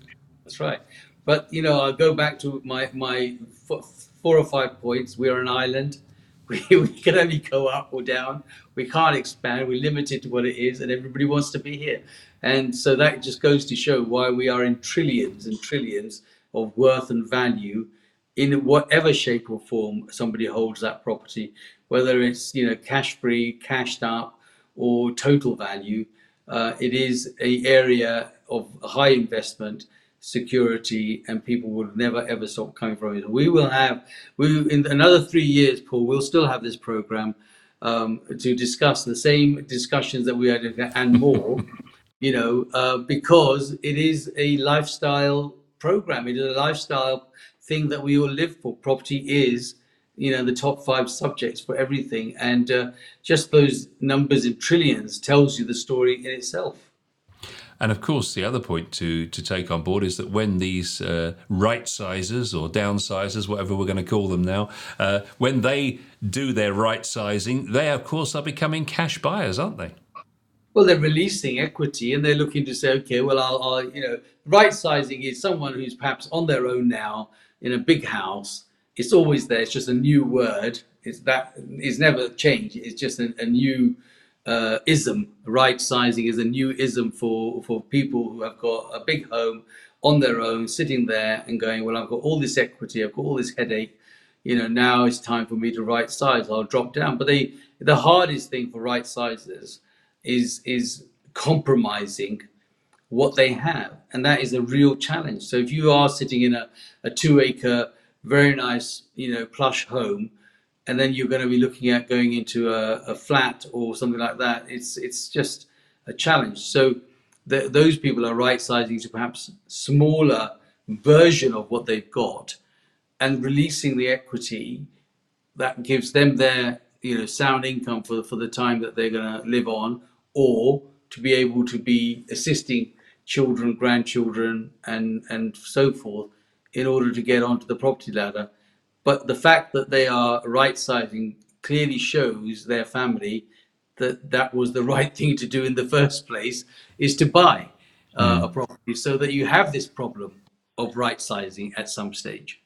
That's 0.45 0.61
right. 0.61 0.81
But 1.25 1.49
you 1.53 1.62
know, 1.62 1.81
I'll 1.81 1.93
go 1.93 2.15
back 2.15 2.38
to 2.41 2.61
my 2.65 2.88
my 2.93 3.37
four 3.67 4.38
or 4.38 4.45
five 4.45 4.81
points. 4.81 5.19
We're 5.19 5.41
an 5.41 5.49
island. 5.49 5.99
We, 6.49 6.65
we 6.71 6.87
can 6.87 7.19
only 7.19 7.38
go 7.38 7.67
up 7.67 7.88
or 7.91 8.03
down. 8.03 8.45
We 8.76 8.88
can't 8.88 9.17
expand. 9.17 9.67
We're 9.67 9.83
limited 9.83 10.23
to 10.23 10.29
what 10.29 10.47
it 10.47 10.55
is, 10.55 10.81
and 10.81 10.93
everybody 10.93 11.25
wants 11.25 11.50
to 11.50 11.59
be 11.59 11.76
here. 11.76 12.03
And 12.41 12.73
so 12.73 12.95
that 12.95 13.21
just 13.21 13.43
goes 13.43 13.65
to 13.65 13.75
show 13.75 14.00
why 14.05 14.31
we 14.31 14.49
are 14.49 14.62
in 14.62 14.79
trillions 14.79 15.47
and 15.47 15.61
trillions 15.61 16.23
of 16.55 16.73
worth 16.76 17.11
and 17.11 17.29
value 17.29 17.88
in 18.37 18.64
whatever 18.64 19.12
shape 19.12 19.50
or 19.50 19.59
form 19.59 20.07
somebody 20.11 20.47
holds 20.47 20.81
that 20.83 21.02
property, 21.02 21.52
whether 21.88 22.21
it's 22.21 22.55
you 22.55 22.66
know 22.66 22.76
cash 22.76 23.19
free, 23.19 23.52
cashed 23.52 24.02
up, 24.02 24.38
or 24.76 25.12
total 25.12 25.57
value. 25.57 26.05
Uh, 26.49 26.75
it 26.78 26.95
is 26.95 27.35
a 27.40 27.64
area 27.66 28.33
of 28.49 28.69
high 28.83 29.09
investment 29.09 29.87
security 30.21 31.23
and 31.28 31.45
people 31.45 31.71
will 31.71 31.90
never 31.95 32.26
ever 32.28 32.47
stop 32.47 32.75
coming 32.75 32.97
from 32.97 33.16
it. 33.16 33.28
We 33.28 33.49
will 33.49 33.69
have, 33.69 34.07
we 34.37 34.71
in 34.71 34.87
another 34.87 35.23
three 35.23 35.45
years, 35.45 35.81
Paul, 35.81 36.07
we'll 36.07 36.23
still 36.23 36.47
have 36.47 36.62
this 36.62 36.76
program 36.76 37.35
um, 37.83 38.21
to 38.38 38.55
discuss 38.55 39.05
the 39.05 39.16
same 39.16 39.64
discussions 39.64 40.26
that 40.26 40.35
we 40.35 40.49
had 40.49 40.62
and 40.95 41.19
more, 41.19 41.64
you 42.21 42.33
know, 42.33 42.66
uh, 42.75 42.99
because 42.99 43.73
it 43.83 43.99
is 43.99 44.33
a 44.37 44.57
lifestyle 44.59 45.55
program. 45.78 46.26
It 46.26 46.37
is 46.37 46.57
a 46.57 46.59
lifestyle 46.59 47.28
thing 47.66 47.88
that 47.88 48.02
we 48.02 48.18
all 48.18 48.30
live 48.30 48.56
for. 48.56 48.76
Property 48.76 49.18
is, 49.18 49.75
you 50.16 50.30
know, 50.30 50.44
the 50.44 50.54
top 50.54 50.85
five 50.85 51.11
subjects 51.11 51.61
for 51.61 51.76
everything. 51.76 52.35
And 52.38 52.70
uh, 52.70 52.90
just 53.23 53.50
those 53.50 53.88
numbers 54.00 54.44
in 54.44 54.58
trillions 54.58 55.18
tells 55.18 55.58
you 55.58 55.64
the 55.64 55.75
story 55.75 56.25
in 56.25 56.30
itself. 56.30 56.78
And 57.78 57.92
of 57.92 58.00
course, 58.00 58.32
the 58.32 58.42
other 58.42 58.61
point 58.61 58.90
to, 58.92 59.26
to 59.26 59.42
take 59.42 59.70
on 59.70 59.82
board 59.82 60.02
is 60.02 60.16
that 60.16 60.30
when 60.30 60.58
these 60.58 61.00
uh, 61.02 61.35
right 61.50 61.87
sizes 61.87 62.54
or 62.54 62.70
downsizers, 62.70 63.49
whatever 63.49 63.75
we're 63.75 63.85
going 63.85 63.99
to 63.99 64.02
call 64.02 64.28
them 64.28 64.42
now, 64.42 64.70
uh, 64.99 65.20
when 65.37 65.61
they 65.61 65.99
do 66.28 66.52
their 66.52 66.73
right 66.73 67.04
sizing, 67.04 67.73
they 67.73 67.90
of 67.90 68.04
course 68.04 68.35
are 68.35 68.42
becoming 68.42 68.87
cash 68.87 69.18
buyers, 69.18 69.58
aren't 69.58 69.76
they? 69.76 69.94
Well, 70.73 70.87
they're 70.87 70.99
releasing 70.99 71.58
equity 71.58 72.14
and 72.14 72.25
they're 72.25 72.35
looking 72.35 72.64
to 72.64 72.75
say, 72.75 72.92
okay, 72.92 73.20
well, 73.20 73.38
I'll, 73.38 73.62
I'll 73.62 73.90
you 73.90 74.00
know, 74.00 74.20
right 74.46 74.73
sizing 74.73 75.23
is 75.23 75.40
someone 75.40 75.75
who's 75.75 75.94
perhaps 75.94 76.28
on 76.32 76.46
their 76.46 76.66
own 76.66 76.88
now 76.88 77.30
in 77.66 77.73
a 77.73 77.78
big 77.78 78.04
house. 78.04 78.64
It's 78.96 79.12
always 79.12 79.49
there. 79.49 79.61
It's 79.61 79.73
just 79.73 79.88
a 79.88 79.94
new 79.94 80.25
word. 80.25 80.80
It's 81.02 81.20
that 81.20 81.54
is 81.90 81.99
never 81.99 82.28
changed. 82.30 82.76
It's 82.76 83.00
just 83.00 83.20
a, 83.20 83.35
a 83.38 83.46
new 83.46 83.96
uh, 84.46 84.78
ism. 84.87 85.28
Right 85.44 85.80
sizing 85.80 86.26
is 86.26 86.38
a 86.38 86.44
new 86.44 86.70
ism 86.70 87.11
for 87.11 87.62
for 87.64 87.82
people 87.82 88.30
who 88.30 88.42
have 88.42 88.58
got 88.58 88.90
a 88.94 89.04
big 89.04 89.28
home 89.28 89.64
on 90.02 90.20
their 90.20 90.40
own, 90.40 90.68
sitting 90.68 91.06
there 91.06 91.44
and 91.46 91.58
going, 91.58 91.85
well, 91.85 91.96
I've 91.96 92.08
got 92.08 92.20
all 92.20 92.38
this 92.38 92.56
equity, 92.56 93.02
I've 93.02 93.12
got 93.12 93.23
all 93.23 93.37
this 93.37 93.54
headache. 93.56 93.99
You 94.44 94.56
know, 94.56 94.68
now 94.68 95.04
it's 95.06 95.18
time 95.18 95.46
for 95.46 95.56
me 95.56 95.73
to 95.73 95.82
right 95.82 96.08
size. 96.08 96.49
I'll 96.49 96.62
drop 96.62 96.94
down. 96.94 97.18
But 97.18 97.26
they, 97.26 97.54
the 97.80 97.96
hardest 97.96 98.50
thing 98.50 98.70
for 98.70 98.80
right 98.80 99.06
sizers 99.06 99.80
is 100.23 100.61
is 100.64 101.04
compromising 101.35 102.42
what 103.08 103.36
they 103.36 103.52
have, 103.52 103.92
and 104.12 104.25
that 104.25 104.40
is 104.40 104.52
a 104.52 104.60
real 104.60 104.96
challenge. 104.96 105.44
So 105.44 105.56
if 105.56 105.70
you 105.70 105.92
are 105.92 106.08
sitting 106.08 106.42
in 106.42 106.54
a, 106.54 106.68
a 107.04 107.10
two 107.10 107.40
acre, 107.40 107.90
very 108.25 108.54
nice, 108.54 109.02
you 109.14 109.32
know, 109.32 109.46
plush 109.46 109.86
home 109.86 110.30
and 110.86 110.98
then 110.98 111.12
you're 111.12 111.28
going 111.28 111.42
to 111.42 111.48
be 111.48 111.58
looking 111.58 111.90
at 111.90 112.08
going 112.08 112.32
into 112.32 112.72
a, 112.72 112.98
a 113.02 113.14
flat 113.14 113.66
or 113.72 113.96
something 113.96 114.20
like 114.20 114.38
that. 114.38 114.66
It's 114.68 114.96
it's 114.96 115.28
just 115.28 115.66
a 116.06 116.12
challenge. 116.12 116.58
So 116.60 116.96
the, 117.46 117.68
those 117.68 117.98
people 117.98 118.26
are 118.26 118.34
right 118.34 118.60
sizing 118.60 119.00
to 119.00 119.08
perhaps 119.08 119.50
smaller 119.66 120.52
version 120.88 121.54
of 121.54 121.71
what 121.71 121.86
they've 121.86 122.10
got, 122.10 122.56
and 123.19 123.45
releasing 123.45 123.97
the 123.97 124.08
equity 124.08 124.86
that 125.56 125.82
gives 125.82 126.12
them 126.12 126.36
their 126.36 126.80
you 127.02 127.19
know 127.19 127.26
sound 127.26 127.64
income 127.64 128.02
for 128.02 128.23
for 128.23 128.36
the 128.36 128.49
time 128.49 128.80
that 128.82 128.95
they're 128.95 129.10
going 129.10 129.40
to 129.40 129.49
live 129.49 129.66
on, 129.66 130.02
or 130.34 130.82
to 131.10 131.21
be 131.21 131.32
able 131.32 131.64
to 131.64 131.78
be 131.78 132.25
assisting 132.30 132.92
children, 133.26 133.75
grandchildren, 133.75 134.71
and 134.86 135.23
and 135.28 135.54
so 135.56 135.93
forth 135.93 136.30
in 136.73 136.86
order 136.86 137.12
to 137.12 137.23
get 137.23 137.43
onto 137.43 137.67
the 137.67 137.76
property 137.76 138.12
ladder 138.12 138.50
but 139.06 139.28
the 139.28 139.34
fact 139.36 139.73
that 139.73 139.89
they 139.89 140.08
are 140.08 140.43
right 140.45 140.76
sizing 140.76 141.36
clearly 141.62 141.97
shows 141.97 142.65
their 142.65 142.84
family 142.84 143.47
that 143.99 144.32
that 144.32 144.52
was 144.52 144.73
the 144.73 144.82
right 144.95 145.17
thing 145.17 145.36
to 145.36 145.47
do 145.47 145.62
in 145.62 145.76
the 145.76 145.86
first 145.86 146.26
place 146.26 146.65
is 146.99 147.15
to 147.15 147.25
buy 147.25 147.69
uh, 148.17 148.41
mm. 148.41 148.45
a 148.45 148.49
property 148.49 148.95
so 148.95 149.17
that 149.17 149.32
you 149.32 149.47
have 149.47 149.73
this 149.73 149.86
problem 149.86 150.32
of 150.76 150.97
right 150.97 151.21
sizing 151.21 151.73
at 151.76 151.89
some 151.89 152.12
stage. 152.12 152.60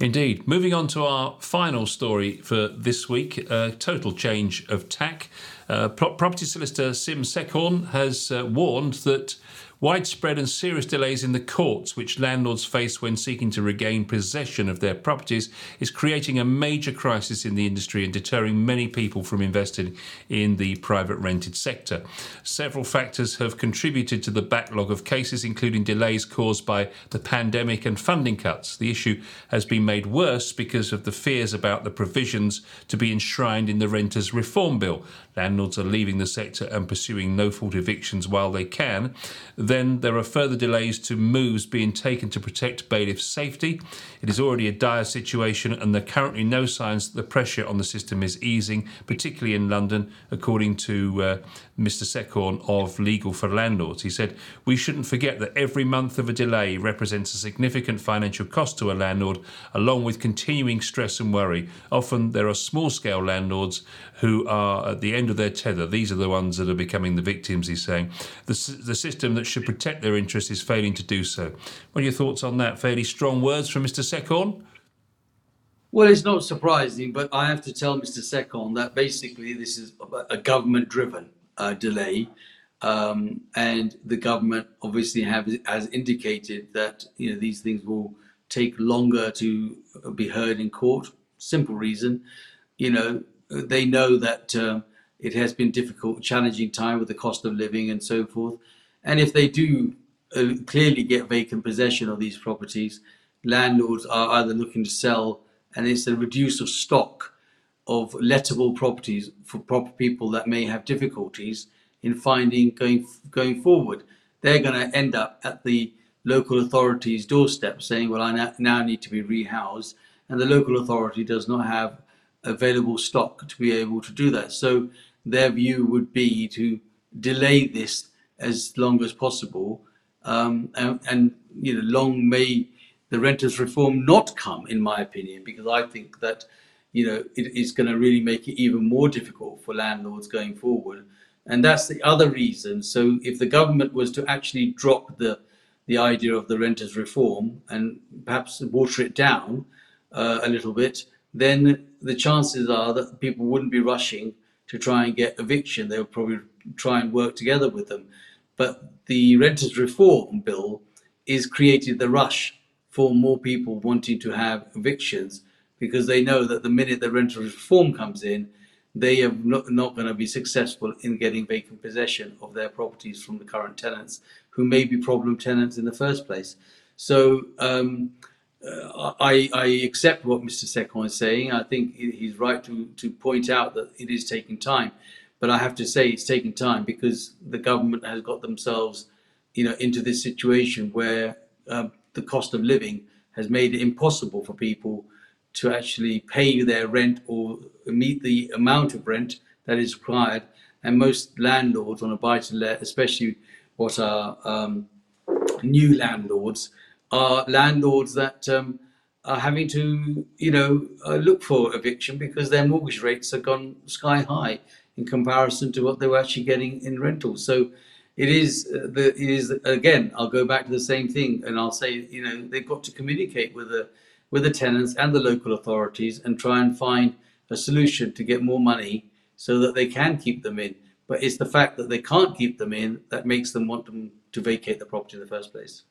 Indeed. 0.00 0.46
Moving 0.48 0.74
on 0.74 0.88
to 0.88 1.04
our 1.04 1.36
final 1.40 1.86
story 1.86 2.38
for 2.38 2.68
this 2.68 3.08
week 3.08 3.46
uh, 3.50 3.70
total 3.78 4.12
change 4.12 4.66
of 4.68 4.88
tack. 4.88 5.30
Uh, 5.68 5.88
pro- 5.88 6.14
property 6.14 6.46
solicitor 6.46 6.92
Sim 6.94 7.22
Sekhon 7.22 7.90
has 7.90 8.30
uh, 8.30 8.44
warned 8.44 8.94
that 8.94 9.36
Widespread 9.80 10.38
and 10.38 10.48
serious 10.48 10.86
delays 10.86 11.24
in 11.24 11.32
the 11.32 11.40
courts, 11.40 11.96
which 11.96 12.18
landlords 12.18 12.64
face 12.64 13.02
when 13.02 13.16
seeking 13.16 13.50
to 13.50 13.60
regain 13.60 14.04
possession 14.04 14.68
of 14.68 14.80
their 14.80 14.94
properties, 14.94 15.50
is 15.80 15.90
creating 15.90 16.38
a 16.38 16.44
major 16.44 16.92
crisis 16.92 17.44
in 17.44 17.54
the 17.54 17.66
industry 17.66 18.04
and 18.04 18.12
deterring 18.12 18.64
many 18.64 18.88
people 18.88 19.22
from 19.22 19.42
investing 19.42 19.96
in 20.28 20.56
the 20.56 20.76
private 20.76 21.16
rented 21.16 21.56
sector. 21.56 22.02
Several 22.42 22.84
factors 22.84 23.36
have 23.36 23.58
contributed 23.58 24.22
to 24.22 24.30
the 24.30 24.42
backlog 24.42 24.90
of 24.90 25.04
cases, 25.04 25.44
including 25.44 25.84
delays 25.84 26.24
caused 26.24 26.64
by 26.64 26.88
the 27.10 27.18
pandemic 27.18 27.84
and 27.84 27.98
funding 27.98 28.36
cuts. 28.36 28.76
The 28.76 28.90
issue 28.90 29.20
has 29.48 29.64
been 29.64 29.84
made 29.84 30.06
worse 30.06 30.52
because 30.52 30.92
of 30.92 31.04
the 31.04 31.12
fears 31.12 31.52
about 31.52 31.84
the 31.84 31.90
provisions 31.90 32.62
to 32.88 32.96
be 32.96 33.12
enshrined 33.12 33.68
in 33.68 33.80
the 33.80 33.88
Renters 33.88 34.32
Reform 34.32 34.78
Bill. 34.78 35.04
Landlords 35.36 35.78
are 35.78 35.84
leaving 35.84 36.18
the 36.18 36.26
sector 36.26 36.66
and 36.66 36.86
pursuing 36.86 37.34
no 37.34 37.50
fault 37.50 37.74
evictions 37.74 38.28
while 38.28 38.52
they 38.52 38.64
can. 38.64 39.14
Then 39.56 40.00
there 40.00 40.16
are 40.16 40.22
further 40.22 40.56
delays 40.56 40.98
to 41.00 41.16
moves 41.16 41.66
being 41.66 41.92
taken 41.92 42.30
to 42.30 42.40
protect 42.40 42.88
bailiffs' 42.88 43.24
safety. 43.24 43.80
It 44.22 44.30
is 44.30 44.38
already 44.38 44.68
a 44.68 44.72
dire 44.72 45.04
situation, 45.04 45.72
and 45.72 45.94
there 45.94 46.02
are 46.02 46.06
currently 46.06 46.44
no 46.44 46.66
signs 46.66 47.10
that 47.10 47.20
the 47.20 47.26
pressure 47.26 47.66
on 47.66 47.78
the 47.78 47.84
system 47.84 48.22
is 48.22 48.42
easing, 48.42 48.88
particularly 49.06 49.54
in 49.54 49.68
London, 49.68 50.12
according 50.30 50.76
to 50.76 51.22
uh, 51.22 51.38
Mr. 51.78 52.04
Sekhon 52.04 52.64
of 52.68 52.98
Legal 52.98 53.32
for 53.32 53.48
Landlords. 53.48 54.02
He 54.02 54.10
said, 54.10 54.36
We 54.64 54.76
shouldn't 54.76 55.06
forget 55.06 55.40
that 55.40 55.56
every 55.56 55.84
month 55.84 56.18
of 56.18 56.28
a 56.28 56.32
delay 56.32 56.76
represents 56.76 57.34
a 57.34 57.38
significant 57.38 58.00
financial 58.00 58.46
cost 58.46 58.78
to 58.78 58.92
a 58.92 58.94
landlord, 58.94 59.38
along 59.72 60.04
with 60.04 60.20
continuing 60.20 60.80
stress 60.80 61.18
and 61.20 61.34
worry. 61.34 61.68
Often 61.90 62.32
there 62.32 62.48
are 62.48 62.54
small 62.54 62.90
scale 62.90 63.22
landlords 63.22 63.82
who 64.20 64.46
are 64.46 64.90
at 64.90 65.00
the 65.00 65.14
end 65.14 65.23
of 65.30 65.36
their 65.36 65.50
tether. 65.50 65.86
These 65.86 66.10
are 66.12 66.16
the 66.16 66.28
ones 66.28 66.56
that 66.56 66.68
are 66.68 66.74
becoming 66.74 67.16
the 67.16 67.22
victims, 67.22 67.66
he's 67.66 67.84
saying. 67.84 68.10
The, 68.46 68.76
the 68.84 68.94
system 68.94 69.34
that 69.34 69.44
should 69.44 69.64
protect 69.64 70.02
their 70.02 70.16
interests 70.16 70.50
is 70.50 70.62
failing 70.62 70.94
to 70.94 71.02
do 71.02 71.24
so. 71.24 71.52
What 71.92 72.00
are 72.00 72.04
your 72.04 72.12
thoughts 72.12 72.42
on 72.42 72.58
that? 72.58 72.78
Fairly 72.78 73.04
strong 73.04 73.42
words 73.42 73.68
from 73.68 73.84
Mr. 73.84 74.02
Sekhon? 74.02 74.62
Well, 75.92 76.08
it's 76.08 76.24
not 76.24 76.42
surprising, 76.42 77.12
but 77.12 77.28
I 77.32 77.46
have 77.46 77.62
to 77.62 77.72
tell 77.72 78.00
Mr. 78.00 78.18
Sekhon 78.18 78.74
that 78.74 78.94
basically 78.94 79.52
this 79.52 79.78
is 79.78 79.92
a 80.28 80.36
government 80.36 80.88
driven 80.88 81.30
uh, 81.56 81.74
delay. 81.74 82.28
Um, 82.82 83.42
and 83.54 83.96
the 84.04 84.16
government 84.16 84.66
obviously 84.82 85.22
have, 85.22 85.48
has 85.64 85.86
indicated 85.86 86.68
that 86.74 87.04
you 87.16 87.32
know 87.32 87.38
these 87.38 87.60
things 87.60 87.84
will 87.84 88.12
take 88.48 88.74
longer 88.78 89.30
to 89.30 89.76
be 90.14 90.28
heard 90.28 90.60
in 90.60 90.68
court. 90.68 91.08
Simple 91.38 91.74
reason, 91.74 92.24
you 92.76 92.90
know, 92.90 93.22
they 93.48 93.84
know 93.84 94.16
that 94.18 94.54
uh, 94.54 94.80
it 95.24 95.32
has 95.32 95.54
been 95.54 95.70
difficult, 95.70 96.22
challenging 96.22 96.70
time 96.70 96.98
with 96.98 97.08
the 97.08 97.14
cost 97.14 97.46
of 97.46 97.54
living 97.54 97.88
and 97.88 98.02
so 98.02 98.26
forth. 98.26 98.58
And 99.02 99.18
if 99.18 99.32
they 99.32 99.48
do 99.48 99.94
uh, 100.36 100.54
clearly 100.66 101.02
get 101.02 101.30
vacant 101.30 101.64
possession 101.64 102.10
of 102.10 102.20
these 102.20 102.36
properties, 102.36 103.00
landlords 103.42 104.04
are 104.04 104.30
either 104.38 104.52
looking 104.52 104.84
to 104.84 104.90
sell, 104.90 105.40
and 105.74 105.86
it's 105.86 106.06
a 106.06 106.14
reduce 106.14 106.60
of 106.60 106.68
stock 106.68 107.32
of 107.86 108.12
lettable 108.12 108.74
properties 108.74 109.30
for 109.44 109.58
proper 109.58 109.90
people 109.92 110.30
that 110.30 110.46
may 110.46 110.66
have 110.66 110.84
difficulties 110.84 111.68
in 112.02 112.14
finding 112.14 112.70
going 112.70 113.06
going 113.30 113.62
forward. 113.62 114.04
They're 114.42 114.58
going 114.58 114.78
to 114.78 114.96
end 114.96 115.14
up 115.14 115.40
at 115.42 115.64
the 115.64 115.92
local 116.24 116.58
authority's 116.60 117.24
doorstep 117.24 117.80
saying, 117.80 118.10
"Well, 118.10 118.22
I 118.22 118.52
now 118.58 118.82
need 118.82 119.00
to 119.02 119.10
be 119.10 119.22
rehoused," 119.22 119.94
and 120.28 120.38
the 120.38 120.46
local 120.46 120.78
authority 120.78 121.24
does 121.24 121.48
not 121.48 121.66
have 121.66 122.02
available 122.42 122.98
stock 122.98 123.48
to 123.48 123.58
be 123.58 123.72
able 123.72 124.00
to 124.02 124.12
do 124.12 124.30
that. 124.30 124.52
So 124.52 124.90
their 125.24 125.50
view 125.50 125.86
would 125.86 126.12
be 126.12 126.48
to 126.48 126.80
delay 127.20 127.66
this 127.66 128.08
as 128.38 128.76
long 128.76 129.02
as 129.02 129.12
possible, 129.12 129.82
um, 130.24 130.70
and, 130.74 131.00
and 131.08 131.34
you 131.60 131.74
know, 131.74 131.80
long 131.82 132.28
may 132.28 132.68
the 133.10 133.20
renters 133.20 133.60
reform 133.60 134.04
not 134.04 134.36
come, 134.36 134.66
in 134.66 134.80
my 134.80 134.98
opinion, 135.00 135.44
because 135.44 135.66
I 135.66 135.82
think 135.86 136.20
that 136.20 136.44
you 136.92 137.06
know, 137.06 137.24
it 137.34 137.56
is 137.56 137.72
going 137.72 137.88
to 137.88 137.98
really 137.98 138.20
make 138.20 138.46
it 138.46 138.60
even 138.60 138.88
more 138.88 139.08
difficult 139.08 139.62
for 139.64 139.74
landlords 139.74 140.28
going 140.28 140.54
forward 140.54 141.04
And 141.46 141.64
that's 141.64 141.88
the 141.88 142.00
other 142.02 142.30
reason. 142.30 142.82
So 142.82 143.18
if 143.22 143.38
the 143.38 143.46
government 143.46 143.92
was 143.92 144.10
to 144.12 144.24
actually 144.26 144.66
drop 144.72 145.18
the 145.18 145.40
the 145.86 145.98
idea 145.98 146.34
of 146.34 146.48
the 146.48 146.58
renters 146.58 146.96
reform 146.96 147.60
and 147.68 148.00
perhaps 148.24 148.60
water 148.62 149.02
it 149.02 149.14
down 149.14 149.66
uh, 150.12 150.40
a 150.42 150.48
little 150.48 150.72
bit, 150.72 151.04
then 151.34 151.88
the 152.00 152.14
chances 152.14 152.70
are 152.70 152.94
that 152.94 153.20
people 153.20 153.44
wouldn't 153.44 153.70
be 153.70 153.80
rushing 153.80 154.32
to 154.68 154.78
try 154.78 155.04
and 155.04 155.16
get 155.16 155.38
eviction. 155.38 155.88
They'll 155.88 156.04
probably 156.04 156.40
try 156.76 157.00
and 157.00 157.12
work 157.12 157.36
together 157.36 157.68
with 157.68 157.88
them. 157.88 158.08
But 158.56 158.92
the 159.06 159.36
renters 159.36 159.76
reform 159.76 160.40
bill 160.40 160.82
is 161.26 161.46
created 161.46 161.98
the 161.98 162.08
rush 162.08 162.58
for 162.88 163.14
more 163.14 163.38
people 163.38 163.80
wanting 163.80 164.20
to 164.20 164.30
have 164.30 164.66
evictions 164.76 165.42
because 165.78 166.06
they 166.06 166.22
know 166.22 166.44
that 166.44 166.62
the 166.62 166.70
minute 166.70 167.00
the 167.00 167.10
renters 167.10 167.36
reform 167.36 167.92
comes 167.92 168.22
in, 168.22 168.48
they 168.94 169.22
are 169.22 169.32
not, 169.32 169.68
not 169.70 169.96
going 169.96 170.06
to 170.06 170.14
be 170.14 170.26
successful 170.26 170.94
in 171.00 171.18
getting 171.18 171.46
vacant 171.46 171.82
possession 171.82 172.36
of 172.40 172.54
their 172.54 172.68
properties 172.68 173.22
from 173.22 173.38
the 173.38 173.44
current 173.44 173.76
tenants 173.76 174.20
who 174.50 174.64
may 174.64 174.84
be 174.84 174.96
problem 174.96 175.36
tenants 175.36 175.78
in 175.78 175.84
the 175.84 175.92
first 175.92 176.26
place. 176.26 176.56
So 176.96 177.46
um, 177.58 178.12
I, 179.20 179.50
I, 179.52 179.66
accept 179.84 180.24
what 180.24 180.42
Mr. 180.42 180.64
Sekhon 180.64 181.06
is 181.06 181.16
saying. 181.16 181.52
I 181.52 181.62
think 181.62 181.96
he's 181.96 182.38
right 182.38 182.62
to, 182.64 182.86
to 182.96 183.10
point 183.10 183.50
out 183.50 183.74
that 183.74 183.90
it 183.98 184.10
is 184.10 184.24
taking 184.24 184.58
time. 184.58 184.92
But 185.40 185.50
I 185.50 185.58
have 185.58 185.74
to 185.76 185.86
say 185.86 186.08
it's 186.08 186.24
taking 186.24 186.52
time 186.52 186.84
because 186.84 187.34
the 187.46 187.58
government 187.58 188.06
has 188.06 188.22
got 188.22 188.40
themselves 188.40 189.06
you 189.54 189.64
know, 189.64 189.74
into 189.78 190.00
this 190.00 190.22
situation 190.22 190.90
where 190.92 191.36
uh, 191.68 191.88
the 192.14 192.22
cost 192.22 192.54
of 192.54 192.62
living 192.62 193.02
has 193.32 193.50
made 193.50 193.74
it 193.74 193.80
impossible 193.80 194.44
for 194.44 194.54
people 194.54 195.04
to 195.54 195.72
actually 195.72 196.20
pay 196.20 196.62
their 196.62 196.88
rent 196.88 197.20
or 197.26 197.58
meet 197.86 198.22
the 198.22 198.50
amount 198.54 198.94
of 198.94 199.06
rent 199.06 199.40
that 199.66 199.78
is 199.78 199.94
required. 199.94 200.42
And 200.82 200.98
most 200.98 201.38
landlords 201.38 202.02
on 202.02 202.12
a 202.12 202.16
buy 202.16 202.40
to 202.40 202.54
let, 202.56 202.82
especially 202.82 203.36
what 203.76 203.98
are 203.98 204.36
um, 204.44 204.88
new 205.62 205.96
landlords, 205.96 206.70
are 207.14 207.44
landlords 207.46 208.12
that 208.14 208.48
um, 208.48 208.80
are 209.24 209.38
having 209.38 209.68
to, 209.68 210.26
you 210.36 210.50
know, 210.50 210.88
uh, 211.06 211.14
look 211.14 211.42
for 211.42 211.74
eviction 211.74 212.18
because 212.18 212.50
their 212.50 212.66
mortgage 212.66 213.02
rates 213.02 213.30
have 213.30 213.42
gone 213.42 213.76
sky 213.86 214.18
high 214.22 214.58
in 214.96 215.06
comparison 215.06 215.70
to 215.72 215.82
what 215.82 215.98
they 216.00 216.08
were 216.08 216.18
actually 216.18 216.44
getting 216.44 216.82
in 216.82 217.00
rentals. 217.00 217.46
So 217.46 217.70
it 218.16 218.28
is 218.28 218.68
uh, 218.74 218.88
the 218.96 219.06
it 219.24 219.30
is 219.38 219.50
again. 219.64 220.12
I'll 220.16 220.34
go 220.38 220.44
back 220.44 220.66
to 220.66 220.72
the 220.72 220.80
same 220.92 221.08
thing, 221.08 221.42
and 221.46 221.58
I'll 221.58 221.78
say, 221.82 221.90
you 222.16 222.22
know, 222.24 222.48
they've 222.48 222.68
got 222.74 222.82
to 222.84 222.92
communicate 222.92 223.54
with 223.54 223.68
the 223.70 223.88
with 224.32 224.42
the 224.42 224.50
tenants 224.50 224.94
and 224.96 225.14
the 225.14 225.20
local 225.30 225.52
authorities 225.52 226.20
and 226.24 226.38
try 226.38 226.60
and 226.60 226.76
find 226.76 227.14
a 227.50 227.56
solution 227.56 228.12
to 228.12 228.24
get 228.24 228.42
more 228.42 228.60
money 228.60 229.06
so 229.36 229.58
that 229.60 229.74
they 229.74 229.86
can 229.86 230.18
keep 230.18 230.42
them 230.42 230.58
in. 230.58 230.74
But 231.06 231.22
it's 231.22 231.36
the 231.36 231.52
fact 231.56 231.76
that 231.76 231.88
they 231.88 232.02
can't 232.12 232.36
keep 232.36 232.58
them 232.58 232.72
in 232.72 233.00
that 233.10 233.26
makes 233.26 233.52
them 233.52 233.68
want 233.68 233.86
them 233.86 234.12
to 234.32 234.40
vacate 234.40 234.78
the 234.80 234.86
property 234.86 235.16
in 235.16 235.20
the 235.20 235.34
first 235.36 235.52
place. 235.52 235.84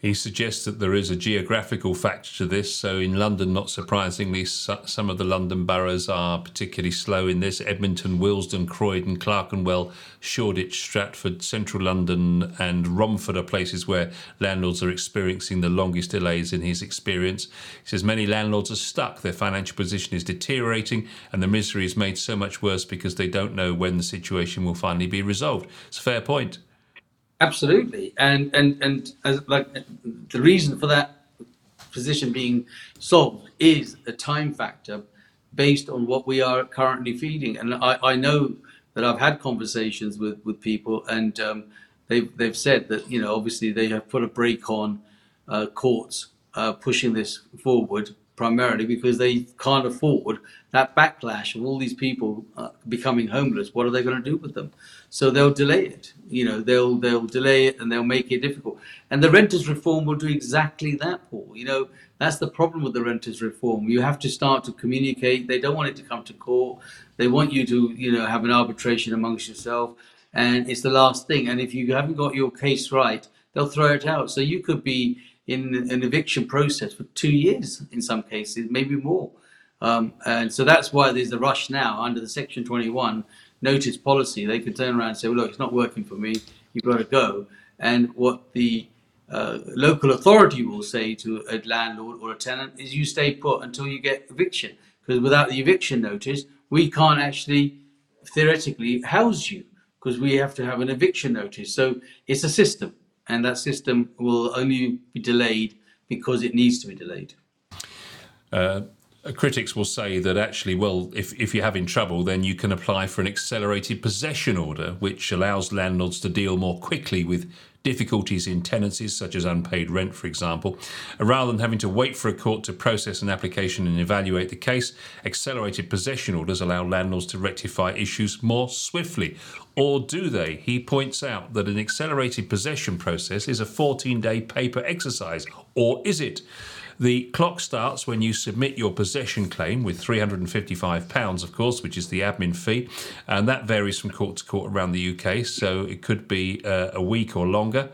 He 0.00 0.14
suggests 0.14 0.64
that 0.64 0.78
there 0.78 0.94
is 0.94 1.10
a 1.10 1.16
geographical 1.16 1.92
factor 1.92 2.30
to 2.36 2.46
this. 2.46 2.72
So, 2.72 2.98
in 2.98 3.18
London, 3.18 3.52
not 3.52 3.68
surprisingly, 3.68 4.44
some 4.44 5.10
of 5.10 5.18
the 5.18 5.24
London 5.24 5.66
boroughs 5.66 6.08
are 6.08 6.38
particularly 6.38 6.92
slow 6.92 7.26
in 7.26 7.40
this. 7.40 7.60
Edmonton, 7.60 8.20
Willesden, 8.20 8.68
Croydon, 8.68 9.16
Clerkenwell, 9.18 9.90
Shoreditch, 10.20 10.80
Stratford, 10.82 11.42
Central 11.42 11.82
London, 11.82 12.54
and 12.60 12.86
Romford 12.86 13.36
are 13.36 13.42
places 13.42 13.88
where 13.88 14.12
landlords 14.38 14.84
are 14.84 14.90
experiencing 14.90 15.62
the 15.62 15.68
longest 15.68 16.12
delays 16.12 16.52
in 16.52 16.60
his 16.60 16.80
experience. 16.80 17.46
He 17.46 17.88
says 17.88 18.04
many 18.04 18.24
landlords 18.24 18.70
are 18.70 18.76
stuck. 18.76 19.22
Their 19.22 19.32
financial 19.32 19.76
position 19.76 20.16
is 20.16 20.22
deteriorating, 20.22 21.08
and 21.32 21.42
the 21.42 21.48
misery 21.48 21.84
is 21.84 21.96
made 21.96 22.18
so 22.18 22.36
much 22.36 22.62
worse 22.62 22.84
because 22.84 23.16
they 23.16 23.26
don't 23.26 23.56
know 23.56 23.74
when 23.74 23.96
the 23.96 24.04
situation 24.04 24.64
will 24.64 24.74
finally 24.74 25.08
be 25.08 25.22
resolved. 25.22 25.68
It's 25.88 25.98
a 25.98 26.02
fair 26.02 26.20
point. 26.20 26.58
Absolutely, 27.40 28.12
and 28.18 28.52
and 28.52 28.82
and 28.82 29.12
as 29.24 29.46
like 29.46 29.68
the 30.30 30.40
reason 30.40 30.76
for 30.76 30.88
that 30.88 31.24
position 31.92 32.32
being 32.32 32.66
solved 32.98 33.50
is 33.60 33.96
a 34.08 34.12
time 34.12 34.52
factor 34.52 35.02
based 35.54 35.88
on 35.88 36.06
what 36.06 36.26
we 36.26 36.40
are 36.40 36.64
currently 36.64 37.16
feeding. 37.16 37.56
And 37.56 37.74
I, 37.74 37.98
I 38.02 38.16
know 38.16 38.56
that 38.94 39.04
I've 39.04 39.20
had 39.20 39.38
conversations 39.38 40.18
with 40.18 40.40
with 40.44 40.60
people, 40.60 41.06
and 41.06 41.38
um, 41.38 41.64
they've 42.08 42.36
they've 42.36 42.56
said 42.56 42.88
that 42.88 43.08
you 43.08 43.20
know 43.22 43.36
obviously 43.36 43.70
they 43.70 43.86
have 43.88 44.08
put 44.08 44.24
a 44.24 44.28
brake 44.28 44.68
on 44.68 45.00
uh, 45.46 45.66
courts 45.66 46.28
uh, 46.54 46.72
pushing 46.72 47.12
this 47.12 47.42
forward 47.62 48.16
primarily 48.38 48.86
because 48.86 49.18
they 49.18 49.40
can't 49.58 49.84
afford 49.84 50.38
that 50.70 50.94
backlash 50.94 51.56
of 51.56 51.64
all 51.64 51.78
these 51.78 51.92
people 51.92 52.46
uh, 52.56 52.68
becoming 52.88 53.26
homeless. 53.26 53.74
What 53.74 53.84
are 53.86 53.90
they 53.90 54.02
going 54.02 54.22
to 54.22 54.30
do 54.30 54.36
with 54.36 54.54
them? 54.54 54.70
So 55.10 55.30
they'll 55.30 55.52
delay 55.52 55.86
it. 55.86 56.12
You 56.28 56.44
know, 56.44 56.60
they'll 56.60 56.94
they'll 56.94 57.26
delay 57.26 57.66
it 57.66 57.80
and 57.80 57.90
they'll 57.90 58.12
make 58.16 58.30
it 58.30 58.40
difficult. 58.40 58.78
And 59.10 59.22
the 59.22 59.30
renters 59.30 59.68
reform 59.68 60.04
will 60.04 60.14
do 60.14 60.28
exactly 60.28 60.94
that, 60.96 61.28
Paul. 61.28 61.50
You 61.52 61.64
know, 61.64 61.88
that's 62.18 62.38
the 62.38 62.48
problem 62.48 62.84
with 62.84 62.94
the 62.94 63.02
renters 63.02 63.42
reform. 63.42 63.88
You 63.88 64.00
have 64.02 64.20
to 64.20 64.28
start 64.28 64.62
to 64.64 64.72
communicate. 64.72 65.48
They 65.48 65.58
don't 65.58 65.76
want 65.76 65.88
it 65.88 65.96
to 65.96 66.02
come 66.10 66.22
to 66.24 66.32
court. 66.32 66.78
They 67.16 67.26
want 67.26 67.52
you 67.52 67.66
to, 67.66 67.92
you 68.04 68.12
know, 68.12 68.26
have 68.26 68.44
an 68.44 68.52
arbitration 68.52 69.14
amongst 69.14 69.48
yourself. 69.48 69.96
And 70.32 70.70
it's 70.70 70.82
the 70.82 70.90
last 70.90 71.26
thing. 71.26 71.48
And 71.48 71.58
if 71.60 71.74
you 71.74 71.92
haven't 71.92 72.14
got 72.14 72.34
your 72.34 72.50
case 72.50 72.92
right, 72.92 73.26
they'll 73.52 73.66
throw 73.66 73.92
it 73.94 74.06
out. 74.06 74.30
So 74.30 74.40
you 74.40 74.60
could 74.62 74.84
be 74.84 75.18
in 75.48 75.74
an 75.90 76.02
eviction 76.02 76.46
process 76.46 76.92
for 76.92 77.04
two 77.14 77.32
years 77.32 77.82
in 77.90 78.00
some 78.00 78.22
cases, 78.22 78.66
maybe 78.70 78.94
more. 78.94 79.30
Um, 79.80 80.12
and 80.26 80.52
so 80.52 80.62
that's 80.62 80.92
why 80.92 81.10
there's 81.10 81.32
a 81.32 81.38
rush 81.38 81.70
now 81.70 82.00
under 82.02 82.20
the 82.20 82.28
Section 82.28 82.64
21 82.64 83.24
notice 83.62 83.96
policy. 83.96 84.44
They 84.44 84.60
can 84.60 84.74
turn 84.74 84.98
around 84.98 85.08
and 85.08 85.16
say, 85.16 85.28
well, 85.28 85.38
look, 85.38 85.50
it's 85.50 85.58
not 85.58 85.72
working 85.72 86.04
for 86.04 86.14
me. 86.14 86.36
You've 86.74 86.84
got 86.84 86.98
to 86.98 87.04
go. 87.04 87.46
And 87.78 88.14
what 88.14 88.52
the 88.52 88.88
uh, 89.30 89.58
local 89.66 90.12
authority 90.12 90.64
will 90.64 90.82
say 90.82 91.14
to 91.14 91.44
a 91.50 91.62
landlord 91.64 92.20
or 92.20 92.32
a 92.32 92.36
tenant 92.36 92.78
is 92.78 92.94
you 92.94 93.04
stay 93.04 93.34
put 93.34 93.62
until 93.62 93.86
you 93.86 94.00
get 94.00 94.26
eviction. 94.30 94.76
Because 95.00 95.22
without 95.22 95.48
the 95.48 95.58
eviction 95.58 96.02
notice, 96.02 96.44
we 96.68 96.90
can't 96.90 97.20
actually 97.20 97.78
theoretically 98.34 99.00
house 99.00 99.50
you 99.50 99.64
because 99.98 100.20
we 100.20 100.36
have 100.36 100.54
to 100.56 100.64
have 100.66 100.80
an 100.80 100.90
eviction 100.90 101.32
notice. 101.32 101.74
So 101.74 102.00
it's 102.26 102.44
a 102.44 102.50
system 102.50 102.94
and 103.28 103.44
that 103.44 103.58
system 103.58 104.10
will 104.18 104.56
only 104.56 104.98
be 105.12 105.20
delayed 105.20 105.78
because 106.08 106.42
it 106.42 106.54
needs 106.54 106.78
to 106.80 106.86
be 106.86 106.94
delayed. 106.94 107.34
Uh, 108.52 108.82
critics 109.34 109.76
will 109.76 109.84
say 109.84 110.18
that 110.18 110.36
actually, 110.36 110.74
well, 110.74 111.10
if, 111.14 111.32
if 111.38 111.54
you're 111.54 111.64
having 111.64 111.86
trouble, 111.86 112.22
then 112.22 112.44
you 112.44 112.54
can 112.54 112.72
apply 112.72 113.06
for 113.06 113.20
an 113.20 113.26
accelerated 113.26 114.00
possession 114.00 114.56
order, 114.56 114.96
which 115.00 115.32
allows 115.32 115.72
landlords 115.72 116.20
to 116.20 116.28
deal 116.28 116.56
more 116.56 116.78
quickly 116.80 117.24
with 117.24 117.52
difficulties 117.82 118.46
in 118.46 118.62
tenancies, 118.62 119.16
such 119.16 119.34
as 119.34 119.44
unpaid 119.44 119.90
rent, 119.90 120.14
for 120.14 120.26
example. 120.26 120.78
Rather 121.18 121.50
than 121.52 121.60
having 121.60 121.78
to 121.78 121.88
wait 121.88 122.16
for 122.16 122.28
a 122.28 122.34
court 122.34 122.64
to 122.64 122.72
process 122.72 123.22
an 123.22 123.28
application 123.28 123.86
and 123.86 123.98
evaluate 123.98 124.48
the 124.48 124.56
case, 124.56 124.92
accelerated 125.24 125.88
possession 125.88 126.34
orders 126.34 126.60
allow 126.60 126.84
landlords 126.84 127.26
to 127.26 127.38
rectify 127.38 127.92
issues 127.92 128.42
more 128.42 128.68
swiftly. 128.68 129.36
Or 129.76 130.00
do 130.00 130.28
they? 130.28 130.56
He 130.56 130.80
points 130.80 131.22
out 131.22 131.54
that 131.54 131.68
an 131.68 131.78
accelerated 131.78 132.50
possession 132.50 132.98
process 132.98 133.46
is 133.48 133.60
a 133.60 133.66
14 133.66 134.20
day 134.20 134.40
paper 134.40 134.82
exercise. 134.84 135.46
Or 135.74 136.02
is 136.04 136.20
it? 136.20 136.42
The 137.00 137.24
clock 137.26 137.60
starts 137.60 138.06
when 138.06 138.22
you 138.22 138.32
submit 138.32 138.76
your 138.76 138.92
possession 138.92 139.48
claim 139.48 139.84
with 139.84 140.02
£355, 140.02 141.44
of 141.44 141.52
course, 141.52 141.82
which 141.82 141.96
is 141.96 142.08
the 142.08 142.20
admin 142.20 142.56
fee, 142.56 142.88
and 143.26 143.46
that 143.48 143.66
varies 143.66 143.98
from 144.00 144.10
court 144.10 144.38
to 144.38 144.44
court 144.44 144.72
around 144.72 144.92
the 144.92 145.16
UK, 145.16 145.46
so 145.46 145.82
it 145.82 146.02
could 146.02 146.26
be 146.26 146.60
uh, 146.64 146.90
a 146.92 147.02
week 147.02 147.36
or 147.36 147.46
longer. 147.46 147.90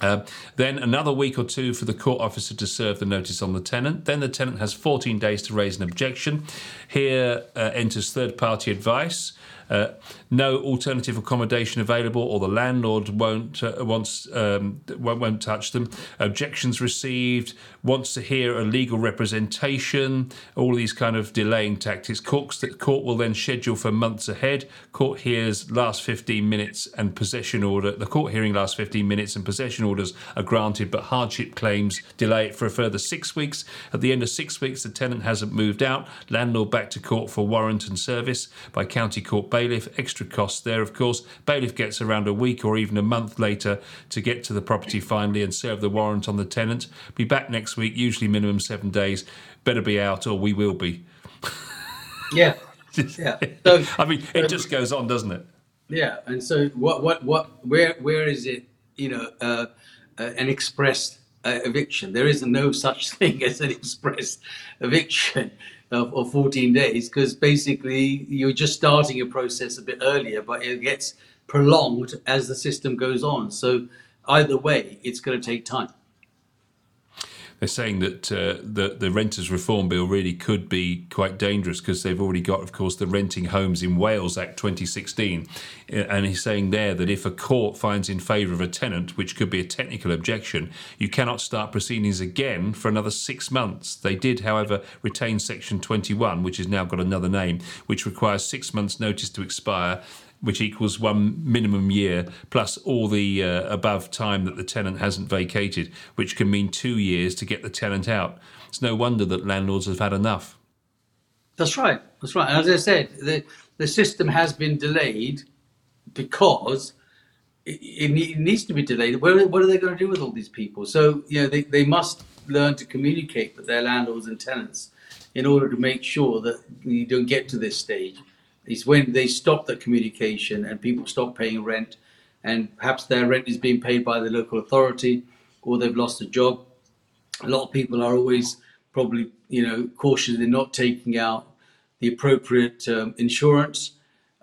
Uh, 0.00 0.24
then 0.56 0.78
another 0.78 1.12
week 1.12 1.38
or 1.38 1.44
two 1.44 1.72
for 1.72 1.84
the 1.84 1.94
court 1.94 2.20
officer 2.20 2.54
to 2.54 2.66
serve 2.66 2.98
the 2.98 3.06
notice 3.06 3.40
on 3.40 3.52
the 3.52 3.60
tenant. 3.60 4.04
Then 4.04 4.20
the 4.20 4.28
tenant 4.28 4.58
has 4.58 4.72
14 4.72 5.18
days 5.18 5.42
to 5.42 5.54
raise 5.54 5.76
an 5.76 5.84
objection. 5.84 6.44
Here 6.88 7.44
uh, 7.54 7.70
enters 7.72 8.12
third 8.12 8.36
party 8.36 8.72
advice. 8.72 9.32
Uh, 9.70 9.92
no 10.32 10.56
alternative 10.56 11.18
accommodation 11.18 11.82
available, 11.82 12.22
or 12.22 12.40
the 12.40 12.48
landlord 12.48 13.10
won't 13.10 13.62
uh, 13.62 13.74
wants 13.80 14.26
um, 14.32 14.80
won't, 14.98 15.20
won't 15.20 15.42
touch 15.42 15.72
them. 15.72 15.90
Objections 16.18 16.80
received. 16.80 17.52
Wants 17.84 18.14
to 18.14 18.22
hear 18.22 18.58
a 18.58 18.64
legal 18.64 18.98
representation. 18.98 20.30
All 20.56 20.74
these 20.74 20.94
kind 20.94 21.16
of 21.16 21.34
delaying 21.34 21.76
tactics. 21.76 22.18
Courts 22.18 22.58
that 22.60 22.78
court 22.78 23.04
will 23.04 23.16
then 23.16 23.34
schedule 23.34 23.76
for 23.76 23.92
months 23.92 24.28
ahead. 24.28 24.68
Court 24.92 25.20
hears 25.20 25.70
last 25.70 26.02
15 26.02 26.48
minutes 26.48 26.88
and 26.96 27.14
possession 27.14 27.62
order. 27.62 27.92
The 27.92 28.06
court 28.06 28.32
hearing 28.32 28.54
lasts 28.54 28.76
15 28.76 29.06
minutes 29.06 29.36
and 29.36 29.44
possession 29.44 29.84
orders 29.84 30.14
are 30.34 30.42
granted, 30.42 30.90
but 30.90 31.04
hardship 31.04 31.54
claims 31.54 32.00
delay 32.16 32.46
it 32.46 32.54
for 32.54 32.64
a 32.64 32.70
further 32.70 32.98
six 32.98 33.36
weeks. 33.36 33.66
At 33.92 34.00
the 34.00 34.12
end 34.12 34.22
of 34.22 34.30
six 34.30 34.60
weeks, 34.62 34.82
the 34.82 34.88
tenant 34.88 35.24
hasn't 35.24 35.52
moved 35.52 35.82
out. 35.82 36.08
Landlord 36.30 36.70
back 36.70 36.88
to 36.90 37.00
court 37.00 37.30
for 37.30 37.46
warrant 37.46 37.86
and 37.88 37.98
service 37.98 38.48
by 38.72 38.86
county 38.86 39.20
court 39.20 39.50
bailiff. 39.50 39.88
Extra 39.98 40.21
costs 40.30 40.60
there, 40.60 40.82
of 40.82 40.92
course. 40.92 41.22
Bailiff 41.46 41.74
gets 41.74 42.00
around 42.00 42.28
a 42.28 42.32
week 42.32 42.64
or 42.64 42.76
even 42.76 42.96
a 42.96 43.02
month 43.02 43.38
later 43.38 43.80
to 44.10 44.20
get 44.20 44.44
to 44.44 44.52
the 44.52 44.62
property 44.62 45.00
finally 45.00 45.42
and 45.42 45.54
serve 45.54 45.80
the 45.80 45.88
warrant 45.88 46.28
on 46.28 46.36
the 46.36 46.44
tenant. 46.44 46.86
Be 47.14 47.24
back 47.24 47.50
next 47.50 47.76
week, 47.76 47.96
usually 47.96 48.28
minimum 48.28 48.60
seven 48.60 48.90
days. 48.90 49.24
Better 49.64 49.82
be 49.82 50.00
out 50.00 50.26
or 50.26 50.38
we 50.38 50.52
will 50.52 50.74
be. 50.74 51.04
Yeah. 52.34 52.54
yeah. 53.18 53.38
So, 53.66 53.84
I 53.98 54.06
mean, 54.06 54.22
it 54.34 54.48
just 54.48 54.70
goes 54.70 54.90
on, 54.90 55.06
doesn't 55.06 55.30
it? 55.30 55.44
Yeah, 55.88 56.20
and 56.24 56.42
so 56.42 56.68
what, 56.68 57.02
what, 57.02 57.22
what, 57.22 57.66
where, 57.66 57.94
where 58.00 58.26
is 58.26 58.46
it? 58.46 58.64
You 58.96 59.10
know, 59.10 59.30
uh, 59.42 59.66
uh, 60.18 60.30
an 60.38 60.48
express 60.48 61.18
uh, 61.44 61.58
eviction. 61.64 62.12
There 62.12 62.26
is 62.26 62.42
no 62.42 62.72
such 62.72 63.10
thing 63.18 63.42
as 63.42 63.60
an 63.60 63.70
express 63.70 64.38
eviction 64.80 65.50
of 65.92 66.32
14 66.32 66.72
days 66.72 67.08
because 67.08 67.34
basically 67.34 68.26
you're 68.28 68.52
just 68.52 68.74
starting 68.74 69.20
a 69.20 69.26
process 69.26 69.78
a 69.78 69.82
bit 69.82 69.98
earlier, 70.02 70.42
but 70.42 70.64
it 70.64 70.80
gets 70.80 71.14
prolonged 71.46 72.14
as 72.26 72.48
the 72.48 72.54
system 72.54 72.96
goes 72.96 73.22
on. 73.22 73.50
So 73.50 73.88
either 74.26 74.56
way, 74.56 74.98
it's 75.02 75.20
going 75.20 75.40
to 75.40 75.44
take 75.44 75.64
time 75.64 75.88
they're 77.62 77.68
saying 77.68 78.00
that 78.00 78.32
uh, 78.32 78.56
the 78.60 78.96
the 78.98 79.08
renters 79.12 79.48
reform 79.48 79.88
bill 79.88 80.08
really 80.08 80.32
could 80.32 80.68
be 80.68 81.06
quite 81.10 81.38
dangerous 81.38 81.80
because 81.80 82.02
they've 82.02 82.20
already 82.20 82.40
got, 82.40 82.60
of 82.60 82.72
course, 82.72 82.96
the 82.96 83.06
Renting 83.06 83.44
Homes 83.44 83.84
in 83.84 83.94
Wales 83.96 84.36
Act 84.36 84.56
2016, 84.56 85.46
uh, 85.92 85.94
and 85.94 86.26
he's 86.26 86.42
saying 86.42 86.70
there 86.70 86.92
that 86.92 87.08
if 87.08 87.24
a 87.24 87.30
court 87.30 87.78
finds 87.78 88.08
in 88.08 88.18
favour 88.18 88.52
of 88.52 88.60
a 88.60 88.66
tenant, 88.66 89.16
which 89.16 89.36
could 89.36 89.48
be 89.48 89.60
a 89.60 89.64
technical 89.64 90.10
objection, 90.10 90.72
you 90.98 91.08
cannot 91.08 91.40
start 91.40 91.70
proceedings 91.70 92.20
again 92.20 92.72
for 92.72 92.88
another 92.88 93.12
six 93.12 93.48
months. 93.48 93.94
They 93.94 94.16
did, 94.16 94.40
however, 94.40 94.82
retain 95.02 95.38
Section 95.38 95.78
21, 95.78 96.42
which 96.42 96.56
has 96.56 96.66
now 96.66 96.84
got 96.84 96.98
another 96.98 97.28
name, 97.28 97.60
which 97.86 98.06
requires 98.06 98.44
six 98.44 98.74
months' 98.74 98.98
notice 98.98 99.30
to 99.30 99.40
expire 99.40 100.02
which 100.42 100.60
equals 100.60 100.98
one 100.98 101.40
minimum 101.42 101.90
year 101.90 102.26
plus 102.50 102.76
all 102.78 103.08
the 103.08 103.42
uh, 103.42 103.62
above 103.72 104.10
time 104.10 104.44
that 104.44 104.56
the 104.56 104.64
tenant 104.64 104.98
hasn't 104.98 105.28
vacated, 105.28 105.90
which 106.16 106.36
can 106.36 106.50
mean 106.50 106.68
two 106.68 106.98
years 106.98 107.34
to 107.36 107.46
get 107.46 107.62
the 107.62 107.70
tenant 107.70 108.08
out. 108.08 108.38
It's 108.68 108.82
no 108.82 108.94
wonder 108.94 109.24
that 109.24 109.46
landlords 109.46 109.86
have 109.86 110.00
had 110.00 110.12
enough. 110.12 110.58
That's 111.56 111.76
right. 111.76 112.00
That's 112.20 112.34
right. 112.34 112.48
And 112.48 112.58
as 112.58 112.68
I 112.68 112.76
said, 112.76 113.10
the, 113.18 113.44
the 113.78 113.86
system 113.86 114.28
has 114.28 114.52
been 114.52 114.78
delayed 114.78 115.42
because 116.12 116.94
it, 117.64 117.80
it 117.80 118.38
needs 118.38 118.64
to 118.64 118.74
be 118.74 118.82
delayed. 118.82 119.20
What, 119.20 119.32
are 119.32 119.66
they 119.66 119.78
going 119.78 119.92
to 119.92 119.98
do 119.98 120.08
with 120.08 120.20
all 120.20 120.32
these 120.32 120.48
people? 120.48 120.86
So, 120.86 121.22
you 121.28 121.42
know, 121.42 121.48
they, 121.48 121.62
they 121.62 121.84
must 121.84 122.24
learn 122.48 122.74
to 122.76 122.84
communicate 122.84 123.56
with 123.56 123.66
their 123.66 123.82
landlords 123.82 124.26
and 124.26 124.40
tenants 124.40 124.90
in 125.34 125.46
order 125.46 125.68
to 125.68 125.76
make 125.76 126.02
sure 126.02 126.40
that 126.40 126.60
you 126.82 127.06
don't 127.06 127.26
get 127.26 127.48
to 127.50 127.58
this 127.58 127.76
stage. 127.76 128.18
It's 128.66 128.86
when 128.86 129.12
they 129.12 129.26
stop 129.26 129.66
that 129.66 129.80
communication 129.80 130.64
and 130.64 130.80
people 130.80 131.06
stop 131.06 131.36
paying 131.36 131.64
rent, 131.64 131.96
and 132.44 132.74
perhaps 132.76 133.04
their 133.04 133.26
rent 133.26 133.48
is 133.48 133.56
being 133.56 133.80
paid 133.80 134.04
by 134.04 134.20
the 134.20 134.30
local 134.30 134.58
authority, 134.58 135.22
or 135.62 135.78
they've 135.78 135.96
lost 135.96 136.20
a 136.20 136.26
job. 136.26 136.64
A 137.42 137.48
lot 137.48 137.64
of 137.64 137.72
people 137.72 138.02
are 138.02 138.16
always 138.16 138.56
probably, 138.92 139.32
you 139.48 139.66
know, 139.66 139.88
cautious 139.96 140.38
in 140.38 140.50
not 140.50 140.72
taking 140.72 141.18
out 141.18 141.46
the 142.00 142.08
appropriate 142.08 142.86
um, 142.88 143.14
insurance 143.18 143.92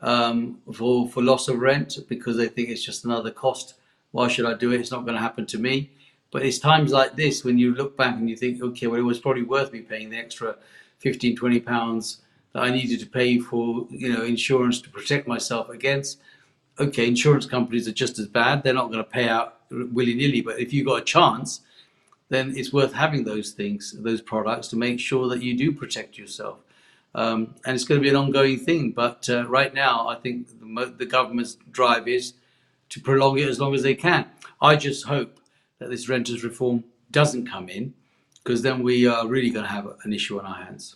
um, 0.01 0.59
for 0.73 1.09
for 1.09 1.21
loss 1.21 1.47
of 1.47 1.59
rent 1.59 1.97
because 2.07 2.37
they 2.37 2.47
think 2.47 2.69
it's 2.69 2.83
just 2.83 3.05
another 3.05 3.31
cost. 3.31 3.75
Why 4.11 4.27
should 4.27 4.45
I 4.45 4.53
do 4.53 4.71
it? 4.71 4.79
It's 4.79 4.91
not 4.91 5.03
going 5.05 5.15
to 5.15 5.21
happen 5.21 5.45
to 5.47 5.59
me. 5.59 5.91
But 6.31 6.43
it's 6.43 6.59
times 6.59 6.91
like 6.91 7.15
this 7.15 7.43
when 7.43 7.57
you 7.57 7.73
look 7.73 7.97
back 7.97 8.15
and 8.15 8.29
you 8.29 8.35
think, 8.35 8.61
okay, 8.61 8.87
well, 8.87 8.99
it 8.99 9.03
was 9.03 9.19
probably 9.19 9.43
worth 9.43 9.73
me 9.73 9.81
paying 9.81 10.09
the 10.09 10.17
extra 10.17 10.57
15, 10.99 11.35
20 11.35 11.59
pounds 11.61 12.21
that 12.53 12.63
I 12.63 12.71
needed 12.71 12.99
to 13.01 13.05
pay 13.05 13.39
for, 13.39 13.87
you 13.89 14.11
know, 14.11 14.23
insurance 14.23 14.81
to 14.81 14.89
protect 14.89 15.27
myself 15.27 15.69
against. 15.69 16.19
Okay, 16.79 17.07
insurance 17.07 17.45
companies 17.45 17.87
are 17.87 17.93
just 17.93 18.19
as 18.19 18.27
bad. 18.27 18.63
They're 18.63 18.73
not 18.73 18.91
going 18.91 19.03
to 19.03 19.09
pay 19.09 19.27
out 19.27 19.59
willy 19.69 20.15
nilly. 20.15 20.41
But 20.41 20.59
if 20.59 20.73
you've 20.73 20.87
got 20.87 21.01
a 21.01 21.05
chance, 21.05 21.61
then 22.29 22.53
it's 22.55 22.71
worth 22.71 22.93
having 22.93 23.23
those 23.23 23.51
things, 23.51 23.95
those 23.99 24.21
products, 24.21 24.67
to 24.69 24.75
make 24.75 24.99
sure 24.99 25.27
that 25.29 25.43
you 25.43 25.57
do 25.57 25.71
protect 25.71 26.17
yourself. 26.17 26.59
Um, 27.15 27.55
and 27.65 27.75
it's 27.75 27.85
going 27.85 27.99
to 27.99 28.03
be 28.03 28.09
an 28.09 28.15
ongoing 28.15 28.59
thing. 28.59 28.91
But 28.91 29.27
uh, 29.29 29.47
right 29.47 29.73
now, 29.73 30.07
I 30.07 30.15
think 30.15 30.47
the, 30.47 30.93
the 30.97 31.05
government's 31.05 31.57
drive 31.71 32.07
is 32.07 32.33
to 32.89 32.99
prolong 32.99 33.37
it 33.39 33.49
as 33.49 33.59
long 33.59 33.73
as 33.75 33.83
they 33.83 33.95
can. 33.95 34.25
I 34.61 34.75
just 34.75 35.05
hope 35.05 35.39
that 35.79 35.89
this 35.89 36.07
renters 36.09 36.43
reform 36.43 36.83
doesn't 37.11 37.47
come 37.47 37.69
in, 37.69 37.93
because 38.43 38.61
then 38.61 38.83
we 38.83 39.07
are 39.07 39.27
really 39.27 39.49
going 39.49 39.65
to 39.65 39.71
have 39.71 39.87
an 40.03 40.13
issue 40.13 40.39
on 40.39 40.45
our 40.45 40.63
hands. 40.63 40.95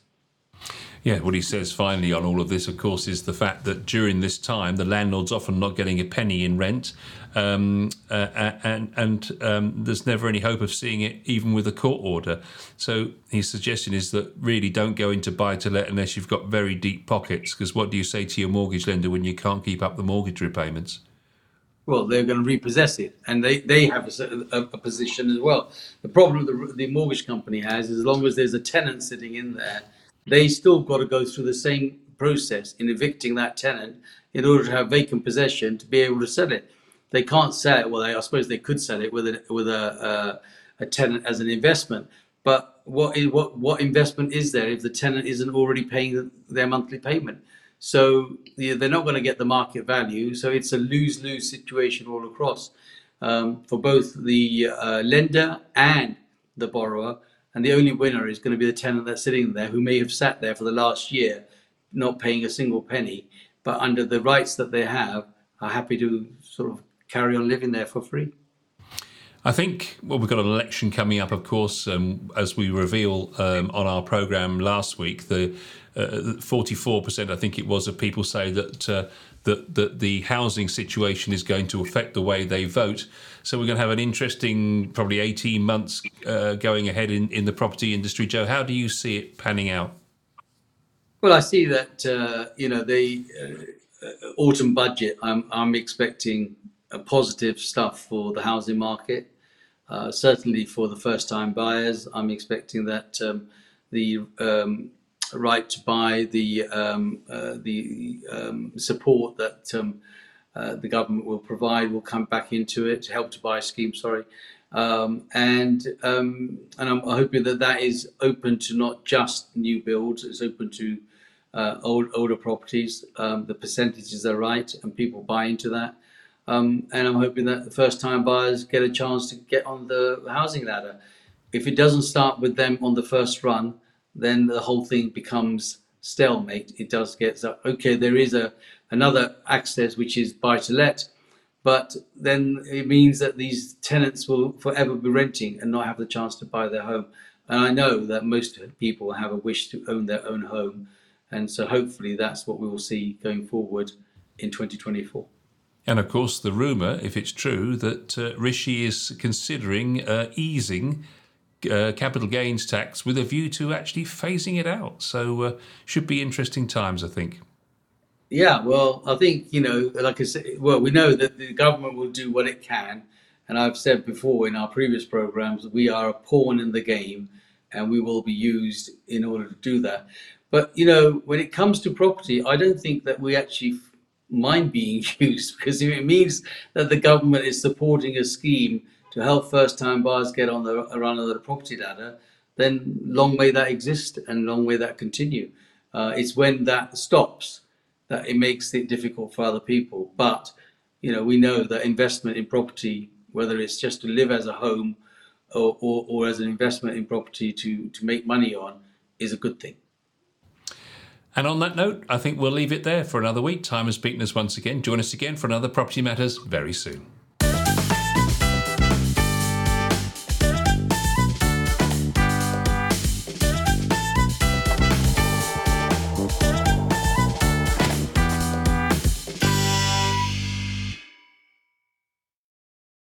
Yeah, 1.03 1.19
what 1.19 1.33
he 1.33 1.41
says 1.41 1.73
finally 1.73 2.13
on 2.13 2.23
all 2.23 2.39
of 2.39 2.47
this, 2.47 2.69
of 2.69 2.77
course, 2.77 3.09
is 3.09 3.23
the 3.23 3.33
fact 3.33 3.65
that 3.65 3.85
during 3.85 4.21
this 4.21 4.37
time, 4.37 4.77
the 4.77 4.85
landlord's 4.85 5.33
often 5.33 5.59
not 5.59 5.75
getting 5.75 5.99
a 5.99 6.05
penny 6.05 6.45
in 6.45 6.57
rent, 6.57 6.93
um, 7.35 7.89
uh, 8.09 8.27
and 8.63 8.93
and 8.95 9.31
um, 9.41 9.73
there's 9.83 10.07
never 10.07 10.29
any 10.29 10.39
hope 10.39 10.61
of 10.61 10.73
seeing 10.73 11.01
it 11.01 11.17
even 11.25 11.51
with 11.51 11.67
a 11.67 11.73
court 11.73 11.99
order. 12.01 12.41
So 12.77 13.11
his 13.29 13.49
suggestion 13.49 13.93
is 13.93 14.11
that 14.11 14.31
really 14.39 14.69
don't 14.69 14.95
go 14.95 15.09
into 15.11 15.29
buy 15.29 15.57
to 15.57 15.69
let 15.69 15.89
unless 15.89 16.15
you've 16.15 16.29
got 16.29 16.45
very 16.45 16.73
deep 16.73 17.05
pockets, 17.05 17.53
because 17.53 17.75
what 17.75 17.91
do 17.91 17.97
you 17.97 18.05
say 18.05 18.23
to 18.23 18.39
your 18.39 18.49
mortgage 18.49 18.87
lender 18.87 19.09
when 19.09 19.25
you 19.25 19.35
can't 19.35 19.63
keep 19.65 19.83
up 19.83 19.97
the 19.97 20.03
mortgage 20.03 20.39
repayments? 20.39 20.99
well, 21.85 22.07
they're 22.07 22.23
going 22.23 22.41
to 22.41 22.45
repossess 22.45 22.97
it, 22.99 23.17
and 23.27 23.43
they, 23.43 23.59
they 23.59 23.87
have 23.87 24.07
a, 24.07 24.45
a, 24.51 24.61
a 24.61 24.77
position 24.77 25.29
as 25.29 25.39
well. 25.39 25.71
The 26.01 26.09
problem 26.09 26.45
the, 26.45 26.73
the 26.75 26.87
mortgage 26.87 27.27
company 27.27 27.59
has 27.59 27.89
is 27.89 27.99
as 27.99 28.05
long 28.05 28.25
as 28.25 28.35
there's 28.35 28.53
a 28.53 28.59
tenant 28.59 29.03
sitting 29.03 29.35
in 29.35 29.53
there, 29.53 29.81
they 30.25 30.47
still 30.47 30.81
got 30.81 30.97
to 30.97 31.05
go 31.05 31.25
through 31.25 31.45
the 31.45 31.53
same 31.53 31.99
process 32.17 32.73
in 32.79 32.89
evicting 32.89 33.35
that 33.35 33.57
tenant 33.57 33.97
in 34.33 34.45
order 34.45 34.63
to 34.65 34.71
have 34.71 34.89
vacant 34.89 35.23
possession 35.23 35.77
to 35.77 35.85
be 35.85 36.01
able 36.01 36.19
to 36.19 36.27
sell 36.27 36.51
it. 36.51 36.71
They 37.11 37.23
can't 37.23 37.53
sell 37.53 37.79
it. 37.79 37.89
Well, 37.89 38.01
they, 38.01 38.15
I 38.15 38.19
suppose 38.21 38.47
they 38.47 38.57
could 38.57 38.81
sell 38.81 39.01
it 39.01 39.13
with 39.13 39.27
a 39.27 39.43
with 39.49 39.67
a, 39.67 40.41
a, 40.79 40.83
a 40.83 40.85
tenant 40.85 41.25
as 41.25 41.39
an 41.39 41.49
investment. 41.49 42.07
But 42.43 42.81
what 42.85 43.15
is 43.15 43.27
what 43.27 43.57
what 43.57 43.81
investment 43.81 44.33
is 44.33 44.51
there 44.51 44.69
if 44.69 44.81
the 44.81 44.89
tenant 44.89 45.27
isn't 45.27 45.53
already 45.53 45.83
paying 45.83 46.31
their 46.49 46.67
monthly 46.67 46.99
payment? 46.99 47.43
So 47.79 48.37
they're 48.57 48.89
not 48.89 49.03
going 49.03 49.15
to 49.15 49.21
get 49.21 49.37
the 49.37 49.45
market 49.45 49.85
value. 49.85 50.33
So 50.35 50.49
it's 50.49 50.71
a 50.71 50.77
lose 50.77 51.21
lose 51.21 51.49
situation 51.49 52.07
all 52.07 52.25
across 52.25 52.71
um, 53.21 53.63
for 53.65 53.77
both 53.77 54.13
the 54.15 54.67
uh, 54.67 55.01
lender 55.01 55.59
and 55.75 56.15
the 56.55 56.67
borrower 56.67 57.17
and 57.55 57.63
the 57.63 57.73
only 57.73 57.91
winner 57.91 58.27
is 58.27 58.39
going 58.39 58.51
to 58.51 58.57
be 58.57 58.65
the 58.65 58.73
tenant 58.73 59.05
that's 59.05 59.23
sitting 59.23 59.53
there 59.53 59.67
who 59.67 59.81
may 59.81 59.99
have 59.99 60.11
sat 60.11 60.41
there 60.41 60.55
for 60.55 60.63
the 60.63 60.71
last 60.71 61.11
year 61.11 61.45
not 61.91 62.19
paying 62.19 62.43
a 62.45 62.49
single 62.49 62.81
penny 62.81 63.29
but 63.63 63.79
under 63.79 64.03
the 64.03 64.21
rights 64.21 64.55
that 64.55 64.71
they 64.71 64.85
have 64.85 65.27
are 65.61 65.69
happy 65.69 65.97
to 65.97 66.27
sort 66.41 66.69
of 66.69 66.83
carry 67.07 67.35
on 67.35 67.47
living 67.47 67.71
there 67.71 67.85
for 67.85 68.01
free 68.01 68.31
I 69.45 69.51
think 69.51 69.97
well, 70.01 70.19
we've 70.19 70.29
got 70.29 70.39
an 70.39 70.45
election 70.45 70.89
coming 70.89 71.19
up, 71.19 71.31
of 71.31 71.43
course, 71.43 71.85
um, 71.87 72.31
as 72.35 72.55
we 72.55 72.69
reveal 72.69 73.33
um, 73.37 73.71
on 73.73 73.85
our 73.87 74.01
program 74.01 74.59
last 74.59 74.97
week. 74.97 75.27
The 75.27 75.53
uh, 75.97 76.39
forty-four 76.39 77.01
percent, 77.01 77.29
I 77.29 77.35
think 77.35 77.59
it 77.59 77.67
was, 77.67 77.87
of 77.87 77.97
people 77.97 78.23
say 78.23 78.51
that 78.51 78.87
uh, 78.87 79.09
that 79.43 79.75
that 79.75 79.99
the 79.99 80.21
housing 80.21 80.69
situation 80.69 81.33
is 81.33 81.43
going 81.43 81.67
to 81.67 81.81
affect 81.81 82.13
the 82.13 82.21
way 82.21 82.45
they 82.45 82.65
vote. 82.65 83.07
So 83.43 83.59
we're 83.59 83.65
going 83.65 83.77
to 83.77 83.81
have 83.81 83.91
an 83.91 83.99
interesting, 83.99 84.91
probably 84.91 85.19
eighteen 85.19 85.61
months 85.61 86.01
uh, 86.25 86.55
going 86.55 86.87
ahead 86.87 87.11
in, 87.11 87.29
in 87.29 87.45
the 87.45 87.53
property 87.53 87.93
industry. 87.93 88.25
Joe, 88.25 88.45
how 88.45 88.63
do 88.63 88.73
you 88.73 88.87
see 88.87 89.17
it 89.17 89.37
panning 89.37 89.69
out? 89.69 89.91
Well, 91.21 91.33
I 91.33 91.41
see 91.41 91.65
that 91.65 92.05
uh, 92.05 92.53
you 92.57 92.69
know 92.69 92.83
the 92.83 93.25
uh, 94.01 94.27
autumn 94.37 94.73
budget. 94.73 95.17
I'm 95.21 95.43
I'm 95.51 95.75
expecting 95.75 96.55
positive 97.05 97.59
stuff 97.59 98.05
for 98.05 98.33
the 98.33 98.41
housing 98.41 98.77
market. 98.77 99.31
Uh, 99.89 100.11
certainly 100.11 100.65
for 100.65 100.87
the 100.87 100.95
first-time 100.95 101.51
buyers, 101.53 102.07
I'm 102.13 102.29
expecting 102.29 102.85
that 102.85 103.17
um, 103.21 103.47
the 103.91 104.19
um, 104.39 104.91
right 105.33 105.69
to 105.69 105.79
buy, 105.81 106.27
the 106.31 106.67
um, 106.67 107.19
uh, 107.29 107.55
the 107.61 108.19
um, 108.31 108.71
support 108.77 109.37
that 109.37 109.67
um, 109.73 110.01
uh, 110.55 110.75
the 110.75 110.87
government 110.87 111.25
will 111.25 111.39
provide 111.39 111.91
will 111.91 112.01
come 112.01 112.25
back 112.25 112.53
into 112.53 112.87
it. 112.87 113.01
To 113.03 113.13
help 113.13 113.31
to 113.31 113.39
buy 113.39 113.59
scheme, 113.59 113.93
sorry, 113.93 114.23
um, 114.71 115.23
and 115.33 115.85
um, 116.03 116.59
and 116.77 116.89
I'm 116.89 116.99
hoping 117.01 117.43
that 117.43 117.59
that 117.59 117.81
is 117.81 118.09
open 118.21 118.59
to 118.59 118.77
not 118.77 119.05
just 119.05 119.55
new 119.55 119.81
builds. 119.81 120.23
It's 120.23 120.41
open 120.41 120.69
to 120.71 120.97
uh, 121.53 121.75
old 121.83 122.07
older 122.13 122.35
properties. 122.35 123.05
Um, 123.17 123.45
the 123.45 123.55
percentages 123.55 124.25
are 124.25 124.37
right, 124.37 124.73
and 124.83 124.95
people 124.95 125.23
buy 125.23 125.45
into 125.45 125.69
that. 125.69 125.95
and 126.47 126.87
I'm 126.93 127.15
hoping 127.15 127.45
that 127.45 127.65
the 127.65 127.71
first-time 127.71 128.23
buyers 128.23 128.63
get 128.65 128.83
a 128.83 128.89
chance 128.89 129.29
to 129.29 129.35
get 129.35 129.65
on 129.65 129.87
the 129.87 130.23
housing 130.27 130.65
ladder. 130.65 130.99
If 131.51 131.67
it 131.67 131.75
doesn't 131.75 132.01
start 132.03 132.39
with 132.39 132.55
them 132.55 132.79
on 132.81 132.95
the 132.95 133.03
first 133.03 133.43
run, 133.43 133.75
then 134.15 134.47
the 134.47 134.59
whole 134.59 134.85
thing 134.85 135.09
becomes 135.09 135.79
stalemate. 136.01 136.73
It 136.77 136.89
does 136.89 137.15
get 137.15 137.43
okay. 137.65 137.95
There 137.95 138.17
is 138.17 138.33
a 138.33 138.53
another 138.93 139.35
access 139.47 139.97
which 139.97 140.15
is 140.17 140.31
buy 140.31 140.59
to 140.59 140.71
let, 140.71 141.09
but 141.63 141.95
then 142.15 142.63
it 142.69 142.87
means 142.87 143.17
that 143.19 143.37
these 143.37 143.73
tenants 143.75 144.27
will 144.27 144.51
forever 144.53 144.93
be 144.95 145.09
renting 145.09 145.59
and 145.59 145.71
not 145.71 145.87
have 145.87 145.97
the 145.97 146.05
chance 146.05 146.35
to 146.35 146.45
buy 146.45 146.67
their 146.67 146.83
home. 146.83 147.07
And 147.49 147.59
I 147.59 147.71
know 147.71 148.05
that 148.05 148.23
most 148.23 148.59
people 148.79 149.13
have 149.13 149.31
a 149.31 149.35
wish 149.35 149.69
to 149.69 149.83
own 149.87 150.05
their 150.05 150.25
own 150.27 150.43
home, 150.43 150.89
and 151.31 151.49
so 151.49 151.65
hopefully 151.65 152.15
that's 152.15 152.45
what 152.45 152.59
we 152.59 152.67
will 152.67 152.77
see 152.77 153.17
going 153.23 153.47
forward 153.47 153.91
in 154.37 154.51
2024. 154.51 155.25
And 155.87 155.99
of 155.99 156.07
course, 156.07 156.39
the 156.39 156.53
rumour, 156.53 156.99
if 157.01 157.17
it's 157.17 157.31
true, 157.31 157.75
that 157.77 158.17
uh, 158.17 158.35
Rishi 158.37 158.85
is 158.85 159.13
considering 159.19 160.07
uh, 160.07 160.31
easing 160.35 161.03
uh, 161.69 161.91
capital 161.95 162.27
gains 162.27 162.65
tax 162.65 163.05
with 163.05 163.17
a 163.17 163.23
view 163.23 163.49
to 163.49 163.73
actually 163.73 164.05
phasing 164.05 164.57
it 164.59 164.67
out. 164.67 165.01
So, 165.01 165.41
uh, 165.41 165.51
should 165.83 166.07
be 166.07 166.21
interesting 166.21 166.67
times, 166.67 167.03
I 167.03 167.07
think. 167.07 167.41
Yeah, 168.33 168.63
well, 168.63 169.03
I 169.05 169.13
think, 169.13 169.53
you 169.53 169.61
know, 169.61 169.91
like 169.93 170.19
I 170.19 170.23
said, 170.23 170.55
well, 170.57 170.79
we 170.79 170.89
know 170.89 171.15
that 171.15 171.37
the 171.37 171.53
government 171.53 171.95
will 171.95 172.09
do 172.09 172.31
what 172.31 172.47
it 172.47 172.63
can. 172.63 173.03
And 173.47 173.59
I've 173.59 173.77
said 173.77 174.07
before 174.07 174.47
in 174.47 174.55
our 174.55 174.67
previous 174.67 175.05
programs, 175.05 175.67
we 175.67 175.87
are 175.87 176.09
a 176.09 176.13
pawn 176.15 176.59
in 176.59 176.71
the 176.71 176.81
game 176.81 177.29
and 177.73 177.91
we 177.91 178.01
will 178.01 178.23
be 178.23 178.33
used 178.33 178.89
in 179.07 179.23
order 179.23 179.49
to 179.49 179.55
do 179.61 179.79
that. 179.81 180.07
But, 180.49 180.71
you 180.73 180.87
know, 180.87 181.21
when 181.25 181.39
it 181.39 181.51
comes 181.51 181.79
to 181.81 181.93
property, 181.93 182.43
I 182.43 182.55
don't 182.55 182.79
think 182.79 183.03
that 183.03 183.19
we 183.19 183.35
actually 183.35 183.79
mind 184.31 184.71
being 184.71 185.03
used 185.19 185.59
because 185.59 185.79
if 185.83 185.95
it 185.95 186.03
means 186.03 186.41
that 186.73 186.89
the 186.89 186.99
government 186.99 187.45
is 187.45 187.61
supporting 187.61 188.17
a 188.17 188.25
scheme 188.25 188.81
to 189.11 189.21
help 189.21 189.51
first 189.51 189.77
time 189.77 190.01
buyers 190.01 190.31
get 190.31 190.49
on 190.49 190.63
the 190.63 190.85
run 190.97 191.19
of 191.19 191.27
the 191.27 191.37
property 191.37 191.77
ladder, 191.77 192.17
then 192.55 192.99
long 193.05 193.37
may 193.37 193.51
that 193.51 193.67
exist 193.67 194.17
and 194.27 194.47
long 194.47 194.65
may 194.65 194.77
that 194.77 194.97
continue. 194.97 195.51
Uh, 195.93 196.13
it's 196.15 196.35
when 196.35 196.63
that 196.63 196.97
stops 196.97 197.59
that 198.09 198.27
it 198.27 198.37
makes 198.37 198.73
it 198.73 198.89
difficult 198.89 199.33
for 199.33 199.43
other 199.43 199.59
people. 199.59 200.11
But 200.15 200.51
you 201.01 201.11
know, 201.11 201.23
we 201.23 201.37
know 201.37 201.63
that 201.63 201.83
investment 201.83 202.37
in 202.37 202.45
property, 202.45 203.11
whether 203.31 203.59
it's 203.59 203.77
just 203.77 204.01
to 204.01 204.07
live 204.07 204.31
as 204.31 204.47
a 204.47 204.53
home 204.53 204.95
or, 205.53 205.77
or, 205.81 206.05
or 206.07 206.27
as 206.27 206.39
an 206.39 206.47
investment 206.47 206.97
in 206.97 207.05
property 207.05 207.51
to, 207.51 207.89
to 207.89 208.05
make 208.05 208.25
money 208.25 208.55
on, 208.55 208.79
is 209.19 209.33
a 209.33 209.37
good 209.37 209.59
thing. 209.59 209.75
And 211.35 211.47
on 211.47 211.59
that 211.59 211.75
note, 211.75 212.03
I 212.07 212.17
think 212.17 212.39
we'll 212.39 212.51
leave 212.51 212.71
it 212.71 212.83
there 212.83 213.03
for 213.03 213.19
another 213.19 213.41
week. 213.41 213.63
Time 213.63 213.87
has 213.87 213.97
beaten 213.97 214.21
us 214.21 214.35
once 214.35 214.55
again. 214.55 214.81
Join 214.81 214.99
us 214.99 215.13
again 215.13 215.35
for 215.35 215.47
another 215.47 215.67
Property 215.67 216.01
Matters 216.01 216.37
very 216.37 216.73
soon. 216.73 217.05